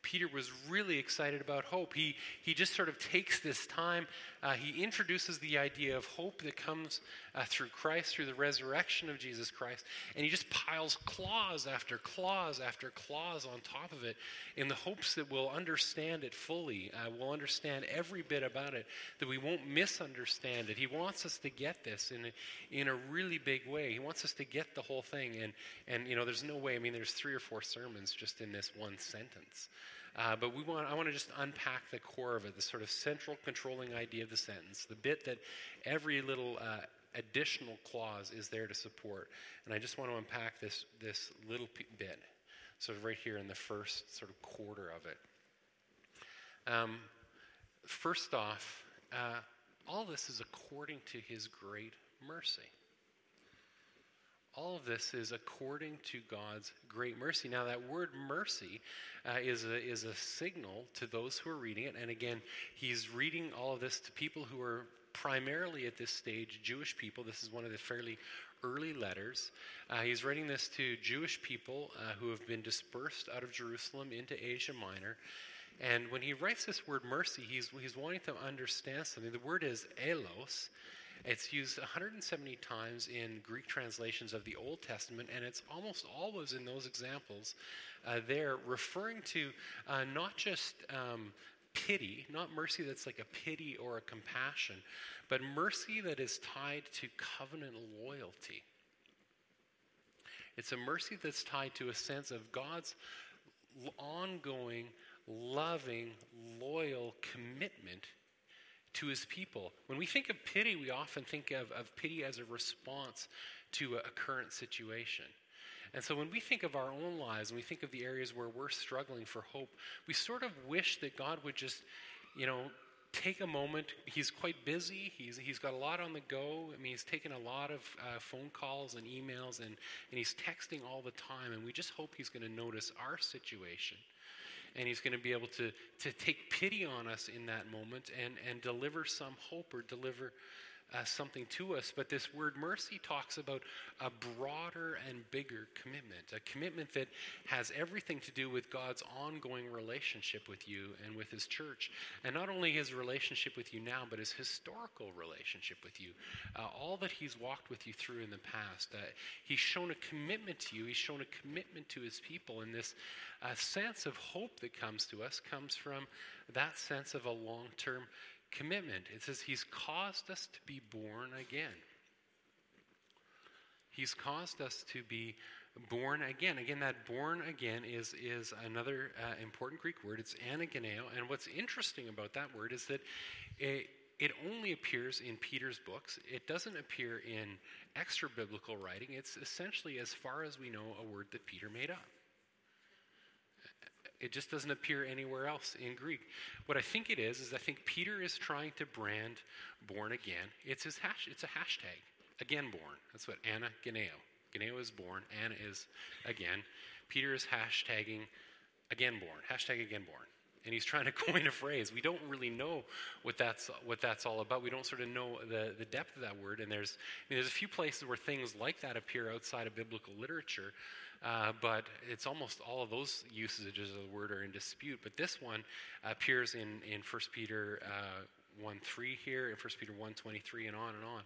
Peter 0.02 0.28
was 0.32 0.52
really 0.70 1.00
excited 1.00 1.42
about 1.42 1.66
hope. 1.66 1.94
He, 1.94 2.16
he 2.44 2.54
just 2.54 2.76
sort 2.76 2.90
of 2.90 3.00
takes 3.00 3.40
this 3.40 3.66
time, 3.66 4.08
uh, 4.44 4.54
he 4.54 4.84
introduces 4.84 5.40
the 5.40 5.58
idea 5.58 5.98
of 5.98 6.06
hope 6.06 6.44
that 6.44 6.56
comes 6.56 7.02
uh, 7.36 7.44
through 7.48 7.68
Christ, 7.68 8.16
through 8.16 8.26
the 8.26 8.34
resurrection 8.34 9.10
of 9.10 9.20
Jesus 9.20 9.52
Christ, 9.52 9.84
and 10.16 10.24
he 10.24 10.32
just 10.32 10.50
piles 10.50 10.98
clause 11.06 11.68
after 11.68 11.98
clause 11.98 12.62
after 12.66 12.92
clause 12.92 13.46
on 13.46 13.60
top 13.62 13.92
of 13.92 14.04
it 14.04 14.16
in 14.56 14.68
the 14.68 14.76
hopes 14.76 15.16
that 15.16 15.30
we'll 15.30 15.50
understand 15.50 16.24
it 16.24 16.34
fully. 16.34 16.92
Uh, 16.94 17.10
we'll 17.20 17.32
understand 17.32 17.86
every 17.94 18.22
bit 18.22 18.44
about 18.44 18.74
it, 18.74 18.86
that 19.20 19.28
we 19.28 19.38
won't 19.38 19.68
misunderstand 19.68 20.70
it. 20.70 20.78
He 20.78 20.88
wants 20.88 21.26
us 21.26 21.38
to 21.40 21.50
get 21.50 21.84
this 21.84 22.12
in 22.12 22.26
a, 22.26 22.80
in 22.80 22.88
a 22.88 22.96
really 23.12 23.38
big 23.38 23.62
way. 23.68 23.92
He 23.92 24.00
wants 24.00 24.24
us 24.24 24.34
to 24.34 24.46
get 24.46 24.74
the 24.74 24.82
whole 24.82 25.02
thing. 25.02 25.34
And, 25.42 25.54
and, 25.88 26.08
you 26.08 26.16
know, 26.16 26.26
there's 26.26 26.44
no 26.44 26.58
way, 26.58 26.76
I 26.76 26.80
mean, 26.80 26.94
there's 26.94 27.12
three 27.12 27.34
or 27.34 27.40
four 27.40 27.62
sermons 27.62 28.12
just 28.12 28.40
in 28.40 28.52
this 28.52 28.72
one 28.78 28.98
sentence. 28.98 29.70
Uh, 30.18 30.36
but 30.40 30.56
we 30.56 30.64
want, 30.64 30.88
I 30.90 30.94
want 30.94 31.10
to 31.10 31.14
just 31.14 31.28
unpack 31.40 31.82
the 31.92 32.00
core 32.00 32.38
of 32.38 32.46
it, 32.46 32.56
the 32.56 32.62
sort 32.62 32.82
of 32.82 32.90
central 32.90 33.36
controlling 33.44 33.94
idea 33.94 34.24
of 34.24 34.30
the 34.30 34.38
sentence, 34.38 34.86
the 34.88 34.96
bit 34.96 35.26
that 35.26 35.40
every 35.84 36.22
little 36.22 36.58
uh, 36.62 36.78
additional 37.18 37.78
clause 37.90 38.32
is 38.32 38.50
there 38.50 38.68
to 38.68 38.74
support. 38.74 39.30
And 39.66 39.74
I 39.74 39.80
just 39.80 39.98
want 39.98 40.12
to 40.12 40.18
unpack 40.18 40.60
this, 40.62 40.86
this 41.02 41.32
little 41.50 41.68
bit, 41.98 42.20
sort 42.80 42.98
of 42.98 43.04
right 43.04 43.18
here 43.24 43.38
in 43.38 43.48
the 43.48 43.56
first 43.56 44.18
sort 44.18 44.30
of 44.30 44.42
quarter 44.42 44.90
of 44.90 45.06
it. 45.06 45.18
Um, 46.72 46.98
first 47.86 48.34
off, 48.34 48.84
uh, 49.14 49.40
all 49.88 50.06
this 50.06 50.30
is 50.30 50.42
according 50.42 51.00
to 51.12 51.20
his 51.20 51.48
great 51.48 51.94
mercy. 52.28 52.70
all 54.58 54.76
of 54.76 54.86
this 54.86 55.14
is 55.14 55.32
according 55.32 55.98
to 56.12 56.20
God's 56.32 56.72
great 56.88 57.18
mercy. 57.18 57.50
Now, 57.50 57.66
that 57.66 57.90
word 57.90 58.10
mercy 58.28 58.80
uh, 59.26 59.40
is, 59.44 59.66
a, 59.66 59.76
is 59.76 60.06
a 60.06 60.16
signal 60.16 60.86
to 60.96 61.08
those 61.08 61.38
who 61.38 61.50
are 61.50 61.58
reading 61.58 61.84
it. 61.84 61.96
And 62.02 62.10
again, 62.10 62.42
he's 62.76 63.14
reading 63.14 63.52
all 63.60 63.74
of 63.74 63.82
this 63.82 64.00
to 64.02 64.12
people 64.14 64.44
who 64.44 64.62
are 64.62 64.86
primarily 65.22 65.88
at 65.88 65.98
this 65.98 66.12
stage 66.12 66.60
Jewish 66.64 66.96
people. 66.98 67.24
This 67.24 67.44
is 67.44 67.52
one 67.52 67.66
of 67.66 67.72
the 67.72 67.78
fairly 67.78 68.18
early 68.64 68.94
letters. 68.94 69.52
Uh, 69.90 70.02
he's 70.02 70.24
writing 70.24 70.48
this 70.48 70.68
to 70.76 70.98
Jewish 71.02 71.42
people 71.42 71.92
uh, 71.98 72.14
who 72.20 72.30
have 72.30 72.46
been 72.48 72.62
dispersed 72.62 73.30
out 73.36 73.44
of 73.44 73.52
Jerusalem 73.52 74.10
into 74.12 74.36
Asia 74.44 74.74
Minor. 74.74 75.18
And 75.80 76.10
when 76.12 76.22
he 76.22 76.34
writes 76.34 76.66
this 76.66 76.88
word 76.88 77.04
mercy, 77.04 77.44
he's, 77.48 77.70
he's 77.82 77.98
wanting 77.98 78.22
to 78.26 78.34
understand 78.48 79.08
something. 79.08 79.32
The 79.32 79.40
word 79.40 79.64
is 79.64 79.88
eleos, 80.06 80.70
it's 81.28 81.52
used 81.52 81.80
170 81.80 82.58
times 82.58 83.08
in 83.08 83.42
Greek 83.42 83.66
translations 83.66 84.34
of 84.34 84.44
the 84.44 84.56
Old 84.56 84.82
Testament, 84.84 85.30
and 85.36 85.44
it's 85.44 85.64
almost 85.74 86.06
always 86.16 86.54
in 86.54 86.66
those 86.66 86.86
examples 86.86 87.56
uh, 88.06 88.20
there 88.28 88.58
referring 88.66 89.22
to 89.26 89.50
uh, 89.90 90.04
not 90.14 90.38
just 90.38 90.76
um, 90.92 91.34
pity, 91.76 92.26
not 92.32 92.54
mercy 92.54 92.84
that's 92.84 93.06
like 93.06 93.20
a 93.20 93.46
pity 93.46 93.78
or 93.78 93.98
a 93.98 94.02
compassion, 94.02 94.78
but 95.30 95.42
mercy 95.42 96.02
that 96.02 96.20
is 96.20 96.40
tied 96.40 96.84
to 96.94 97.08
covenant 97.18 97.74
loyalty. 98.04 98.64
It's 100.58 100.72
a 100.72 100.78
mercy 100.78 101.18
that's 101.22 101.44
tied 101.44 101.76
to 101.76 101.90
a 101.90 101.96
sense 101.96 102.32
of 102.32 102.52
God's 102.52 102.96
ongoing, 104.00 104.86
loving, 105.28 106.12
loyal 106.60 107.14
commitment 107.22 108.06
to 108.94 109.08
his 109.08 109.26
people. 109.26 109.74
When 109.88 109.98
we 109.98 110.06
think 110.06 110.30
of 110.30 110.38
pity, 110.46 110.76
we 110.76 110.90
often 110.90 111.24
think 111.24 111.52
of, 111.52 111.72
of 111.72 111.94
pity 111.96 112.24
as 112.24 112.40
a 112.40 112.46
response 112.46 113.28
to 113.74 113.96
a, 113.96 113.98
a 113.98 114.12
current 114.16 114.54
situation. 114.54 115.26
And 115.96 116.04
so 116.04 116.14
when 116.14 116.30
we 116.30 116.42
think 116.42 116.64
of 116.64 116.76
our 116.76 116.92
own 116.92 117.18
lives 117.18 117.50
and 117.50 117.56
we 117.56 117.64
think 117.64 117.82
of 117.82 117.90
the 117.90 118.04
areas 118.04 118.36
where 118.36 118.50
we're 118.50 118.70
struggling 118.70 119.24
for 119.24 119.44
hope, 119.54 119.70
we 120.08 120.14
sort 120.14 120.44
of 120.44 120.52
wish 120.68 121.00
that 121.00 121.16
God 121.16 121.40
would 121.46 121.56
just, 121.56 121.82
you 122.36 122.46
know, 122.46 122.60
take 123.14 123.40
a 123.40 123.48
moment. 123.48 123.88
He's 124.06 124.30
quite 124.30 124.58
busy. 124.66 125.14
He's, 125.18 125.38
he's 125.38 125.58
got 125.58 125.74
a 125.74 125.78
lot 125.78 126.02
on 126.02 126.12
the 126.12 126.20
go. 126.28 126.66
I 126.78 126.82
mean, 126.82 126.92
he's 126.92 127.06
taking 127.06 127.32
a 127.32 127.40
lot 127.40 127.72
of 127.72 127.80
uh, 128.00 128.20
phone 128.20 128.50
calls 128.52 128.96
and 128.96 129.08
emails 129.08 129.60
and, 129.60 129.70
and 129.70 130.18
he's 130.18 130.36
texting 130.36 130.82
all 130.86 131.02
the 131.02 131.12
time. 131.12 131.54
And 131.54 131.64
we 131.64 131.72
just 131.72 131.92
hope 131.92 132.14
he's 132.18 132.28
going 132.28 132.44
to 132.44 132.52
notice 132.52 132.92
our 133.02 133.18
situation 133.18 133.98
and 134.76 134.90
he's 134.90 135.00
going 135.00 135.16
to 135.16 135.24
be 135.24 135.32
able 135.32 135.48
to, 135.48 135.72
to 136.00 136.12
take 136.12 136.50
pity 136.50 136.86
on 136.86 137.08
us 137.08 137.30
in 137.34 137.46
that 137.46 137.72
moment 137.72 138.12
and, 138.22 138.34
and 138.50 138.62
deliver 138.62 139.06
some 139.06 139.34
hope 139.50 139.74
or 139.74 139.84
deliver 139.84 140.34
uh, 140.94 141.04
something 141.04 141.46
to 141.50 141.76
us. 141.76 141.92
But 141.96 142.10
this 142.10 142.34
word 142.34 142.56
mercy 142.58 143.00
talks 143.04 143.38
about 143.38 143.62
a 144.00 144.10
broader 144.38 144.98
and 145.08 145.30
bigger 145.32 145.68
commitment, 145.82 146.24
a 146.36 146.40
commitment 146.50 146.94
that 146.94 147.08
has 147.48 147.72
everything 147.76 148.20
to 148.22 148.32
do 148.32 148.50
with 148.50 148.70
God's 148.70 149.04
ongoing 149.20 149.72
relationship 149.72 150.48
with 150.48 150.68
you 150.68 150.90
and 151.06 151.16
with 151.16 151.30
his 151.30 151.48
church. 151.48 151.92
And 152.24 152.34
not 152.34 152.50
only 152.50 152.72
his 152.72 152.94
relationship 152.94 153.58
with 153.58 153.74
you 153.74 153.80
now, 153.80 154.04
but 154.10 154.20
his 154.20 154.32
historical 154.32 155.08
relationship 155.18 155.78
with 155.84 156.00
you. 156.00 156.10
Uh, 156.56 156.68
all 156.80 156.98
that 156.98 157.12
he's 157.12 157.40
walked 157.40 157.70
with 157.70 157.88
you 157.88 157.94
through 157.94 158.22
in 158.22 158.30
the 158.30 158.38
past. 158.38 158.90
Uh, 158.94 158.98
he's 159.44 159.60
shown 159.60 159.92
a 159.92 159.96
commitment 160.10 160.60
to 160.60 160.76
you, 160.76 160.86
he's 160.86 160.98
shown 160.98 161.22
a 161.22 161.42
commitment 161.42 161.88
to 161.90 162.02
his 162.02 162.22
people. 162.26 162.62
And 162.62 162.74
this 162.74 162.96
uh, 163.42 163.54
sense 163.56 164.06
of 164.06 164.16
hope 164.16 164.60
that 164.62 164.80
comes 164.80 165.06
to 165.08 165.24
us 165.24 165.40
comes 165.40 165.76
from 165.76 166.08
that 166.54 166.78
sense 166.78 167.14
of 167.14 167.26
a 167.26 167.32
long 167.32 167.68
term 167.78 168.04
commitment. 168.52 169.06
It 169.14 169.22
says, 169.22 169.40
He's 169.40 169.64
caused 169.64 170.30
us 170.30 170.48
to 170.54 170.60
be 170.66 170.82
born 170.92 171.32
again. 171.40 171.76
He's 173.92 174.14
caused 174.14 174.62
us 174.62 174.84
to 174.92 175.04
be 175.04 175.36
born 175.90 176.22
again. 176.24 176.58
Again, 176.58 176.80
that 176.82 177.06
born 177.08 177.42
again 177.48 177.84
is, 177.86 178.14
is 178.22 178.54
another 178.66 179.12
uh, 179.22 179.42
important 179.42 179.82
Greek 179.82 179.96
word. 180.06 180.20
It's 180.20 180.36
anageneo. 180.52 181.04
And 181.18 181.30
what's 181.30 181.48
interesting 181.48 182.10
about 182.10 182.34
that 182.34 182.54
word 182.56 182.74
is 182.74 182.86
that 182.88 183.02
it, 183.58 183.88
it 184.20 184.32
only 184.50 184.74
appears 184.74 185.22
in 185.26 185.38
Peter's 185.38 185.80
books. 185.86 186.20
It 186.30 186.48
doesn't 186.48 186.76
appear 186.78 187.20
in 187.20 187.58
extra 187.96 188.30
biblical 188.36 188.78
writing. 188.78 189.10
It's 189.12 189.38
essentially, 189.38 190.00
as 190.00 190.14
far 190.14 190.44
as 190.44 190.60
we 190.60 190.70
know, 190.70 190.96
a 191.02 191.06
word 191.14 191.28
that 191.32 191.46
Peter 191.46 191.70
made 191.70 191.92
up. 191.92 192.06
It 194.20 194.32
just 194.32 194.50
doesn't 194.50 194.72
appear 194.72 195.06
anywhere 195.06 195.48
else 195.48 195.76
in 195.84 195.96
Greek. 195.96 196.22
What 196.68 196.78
I 196.78 196.82
think 196.82 197.10
it 197.10 197.20
is 197.20 197.40
is 197.40 197.54
I 197.54 197.58
think 197.58 197.86
Peter 197.86 198.22
is 198.22 198.38
trying 198.38 198.72
to 198.78 198.86
brand 198.86 199.36
born 199.88 200.14
again. 200.14 200.48
It's 200.66 200.84
his 200.84 200.98
hash. 200.98 201.28
It's 201.30 201.44
a 201.44 201.48
hashtag. 201.48 202.00
Again 202.42 202.72
born. 202.72 202.96
That's 203.14 203.28
what 203.28 203.38
Anna 203.54 203.68
Geneo. 203.86 204.16
Geneo 204.54 204.80
is 204.80 204.90
born. 204.90 205.22
Anna 205.44 205.56
is 205.70 205.86
again. 206.26 206.64
Peter 207.10 207.34
is 207.34 207.46
hashtagging 207.46 208.22
again 208.92 209.20
born. 209.20 209.40
Hashtag 209.52 209.82
again 209.82 210.04
born. 210.06 210.26
And 210.64 210.74
he's 210.74 210.86
trying 210.86 211.06
to 211.06 211.12
coin 211.28 211.46
a 211.48 211.52
phrase. 211.52 211.94
We 211.94 212.02
don't 212.02 212.20
really 212.28 212.50
know 212.50 212.84
what 213.24 213.38
that's 213.38 213.70
what 213.86 214.02
that's 214.02 214.26
all 214.26 214.40
about. 214.40 214.64
We 214.64 214.70
don't 214.70 214.86
sort 214.86 215.02
of 215.02 215.10
know 215.10 215.40
the, 215.50 215.74
the 215.78 215.86
depth 215.86 216.16
of 216.16 216.22
that 216.22 216.42
word. 216.42 216.60
And 216.62 216.72
there's 216.72 216.98
I 216.98 217.34
mean, 217.34 217.38
there's 217.38 217.50
a 217.50 217.52
few 217.52 217.68
places 217.68 218.06
where 218.08 218.18
things 218.18 218.56
like 218.60 218.82
that 218.82 218.98
appear 218.98 219.32
outside 219.32 219.68
of 219.68 219.76
biblical 219.76 220.14
literature. 220.20 220.74
Uh, 221.24 221.52
but 221.62 221.86
it's 222.10 222.28
almost 222.28 222.60
all 222.68 222.84
of 222.84 222.90
those 222.90 223.24
usages 223.34 223.90
of 223.90 223.96
the 223.96 224.16
word 224.16 224.32
are 224.32 224.44
in 224.44 224.52
dispute. 224.52 225.00
But 225.04 225.18
this 225.18 225.42
one 225.42 225.64
appears 226.04 226.54
in, 226.56 226.82
in 226.92 227.02
1 227.10 227.22
Peter 227.32 227.80
uh, 227.84 228.24
1 228.62 228.80
3 228.84 229.18
here, 229.26 229.50
in 229.50 229.56
1 229.56 229.60
Peter 229.80 229.94
1 229.98 230.14
23, 230.14 230.68
and 230.68 230.76
on 230.76 230.96
and 230.96 231.04
on. 231.04 231.22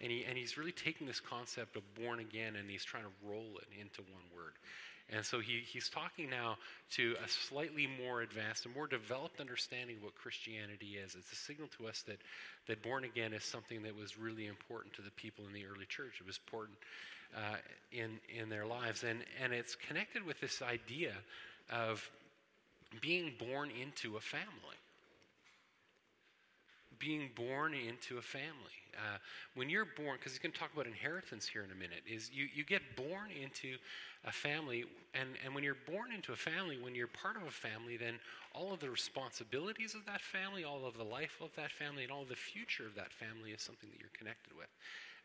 And, 0.00 0.10
he, 0.10 0.24
and 0.28 0.38
he's 0.38 0.56
really 0.56 0.72
taking 0.72 1.06
this 1.06 1.20
concept 1.20 1.76
of 1.76 1.82
born 1.94 2.20
again 2.20 2.56
and 2.56 2.70
he's 2.70 2.84
trying 2.84 3.04
to 3.04 3.28
roll 3.28 3.58
it 3.58 3.68
into 3.80 4.02
one 4.02 4.22
word. 4.34 4.52
And 5.12 5.26
so 5.26 5.40
he, 5.40 5.62
he's 5.66 5.88
talking 5.88 6.30
now 6.30 6.56
to 6.92 7.16
a 7.24 7.28
slightly 7.28 7.88
more 8.00 8.22
advanced, 8.22 8.64
a 8.66 8.68
more 8.68 8.86
developed 8.86 9.40
understanding 9.40 9.96
of 9.96 10.04
what 10.04 10.14
Christianity 10.14 10.98
is. 11.04 11.16
It's 11.18 11.32
a 11.32 11.36
signal 11.36 11.68
to 11.78 11.88
us 11.88 12.02
that, 12.06 12.18
that 12.68 12.80
born 12.82 13.02
again 13.02 13.32
is 13.32 13.42
something 13.42 13.82
that 13.82 13.96
was 13.96 14.16
really 14.16 14.46
important 14.46 14.94
to 14.94 15.02
the 15.02 15.10
people 15.10 15.44
in 15.48 15.52
the 15.52 15.66
early 15.66 15.86
church. 15.86 16.14
It 16.20 16.26
was 16.26 16.38
important 16.46 16.78
uh, 17.36 17.56
in, 17.92 18.18
in 18.28 18.48
their 18.48 18.66
lives. 18.66 19.04
And, 19.04 19.20
and 19.42 19.52
it's 19.52 19.74
connected 19.74 20.24
with 20.24 20.40
this 20.40 20.62
idea 20.62 21.12
of 21.70 22.08
being 23.00 23.32
born 23.38 23.70
into 23.70 24.16
a 24.16 24.20
family. 24.20 24.78
Being 26.98 27.30
born 27.34 27.72
into 27.74 28.18
a 28.18 28.22
family. 28.22 28.76
Uh, 28.96 29.18
when 29.54 29.70
you're 29.70 29.86
born, 29.96 30.16
because 30.18 30.32
he's 30.32 30.40
going 30.40 30.52
to 30.52 30.58
talk 30.58 30.72
about 30.74 30.86
inheritance 30.86 31.46
here 31.46 31.62
in 31.62 31.70
a 31.70 31.74
minute, 31.74 32.02
is 32.10 32.30
you, 32.32 32.48
you 32.54 32.64
get 32.64 32.82
born 32.96 33.30
into 33.30 33.76
a 34.26 34.32
family, 34.32 34.84
and, 35.14 35.30
and 35.44 35.54
when 35.54 35.64
you're 35.64 35.78
born 35.90 36.12
into 36.12 36.32
a 36.32 36.36
family, 36.36 36.76
when 36.78 36.94
you're 36.94 37.06
part 37.06 37.36
of 37.36 37.42
a 37.44 37.50
family, 37.50 37.96
then 37.96 38.14
all 38.52 38.72
of 38.72 38.80
the 38.80 38.90
responsibilities 38.90 39.94
of 39.94 40.04
that 40.04 40.20
family, 40.20 40.64
all 40.64 40.84
of 40.84 40.98
the 40.98 41.04
life 41.04 41.38
of 41.40 41.48
that 41.56 41.70
family, 41.70 42.02
and 42.02 42.12
all 42.12 42.24
the 42.28 42.36
future 42.36 42.84
of 42.84 42.94
that 42.96 43.12
family 43.12 43.52
is 43.52 43.62
something 43.62 43.88
that 43.90 43.98
you're 43.98 44.10
connected 44.18 44.52
with. 44.58 44.68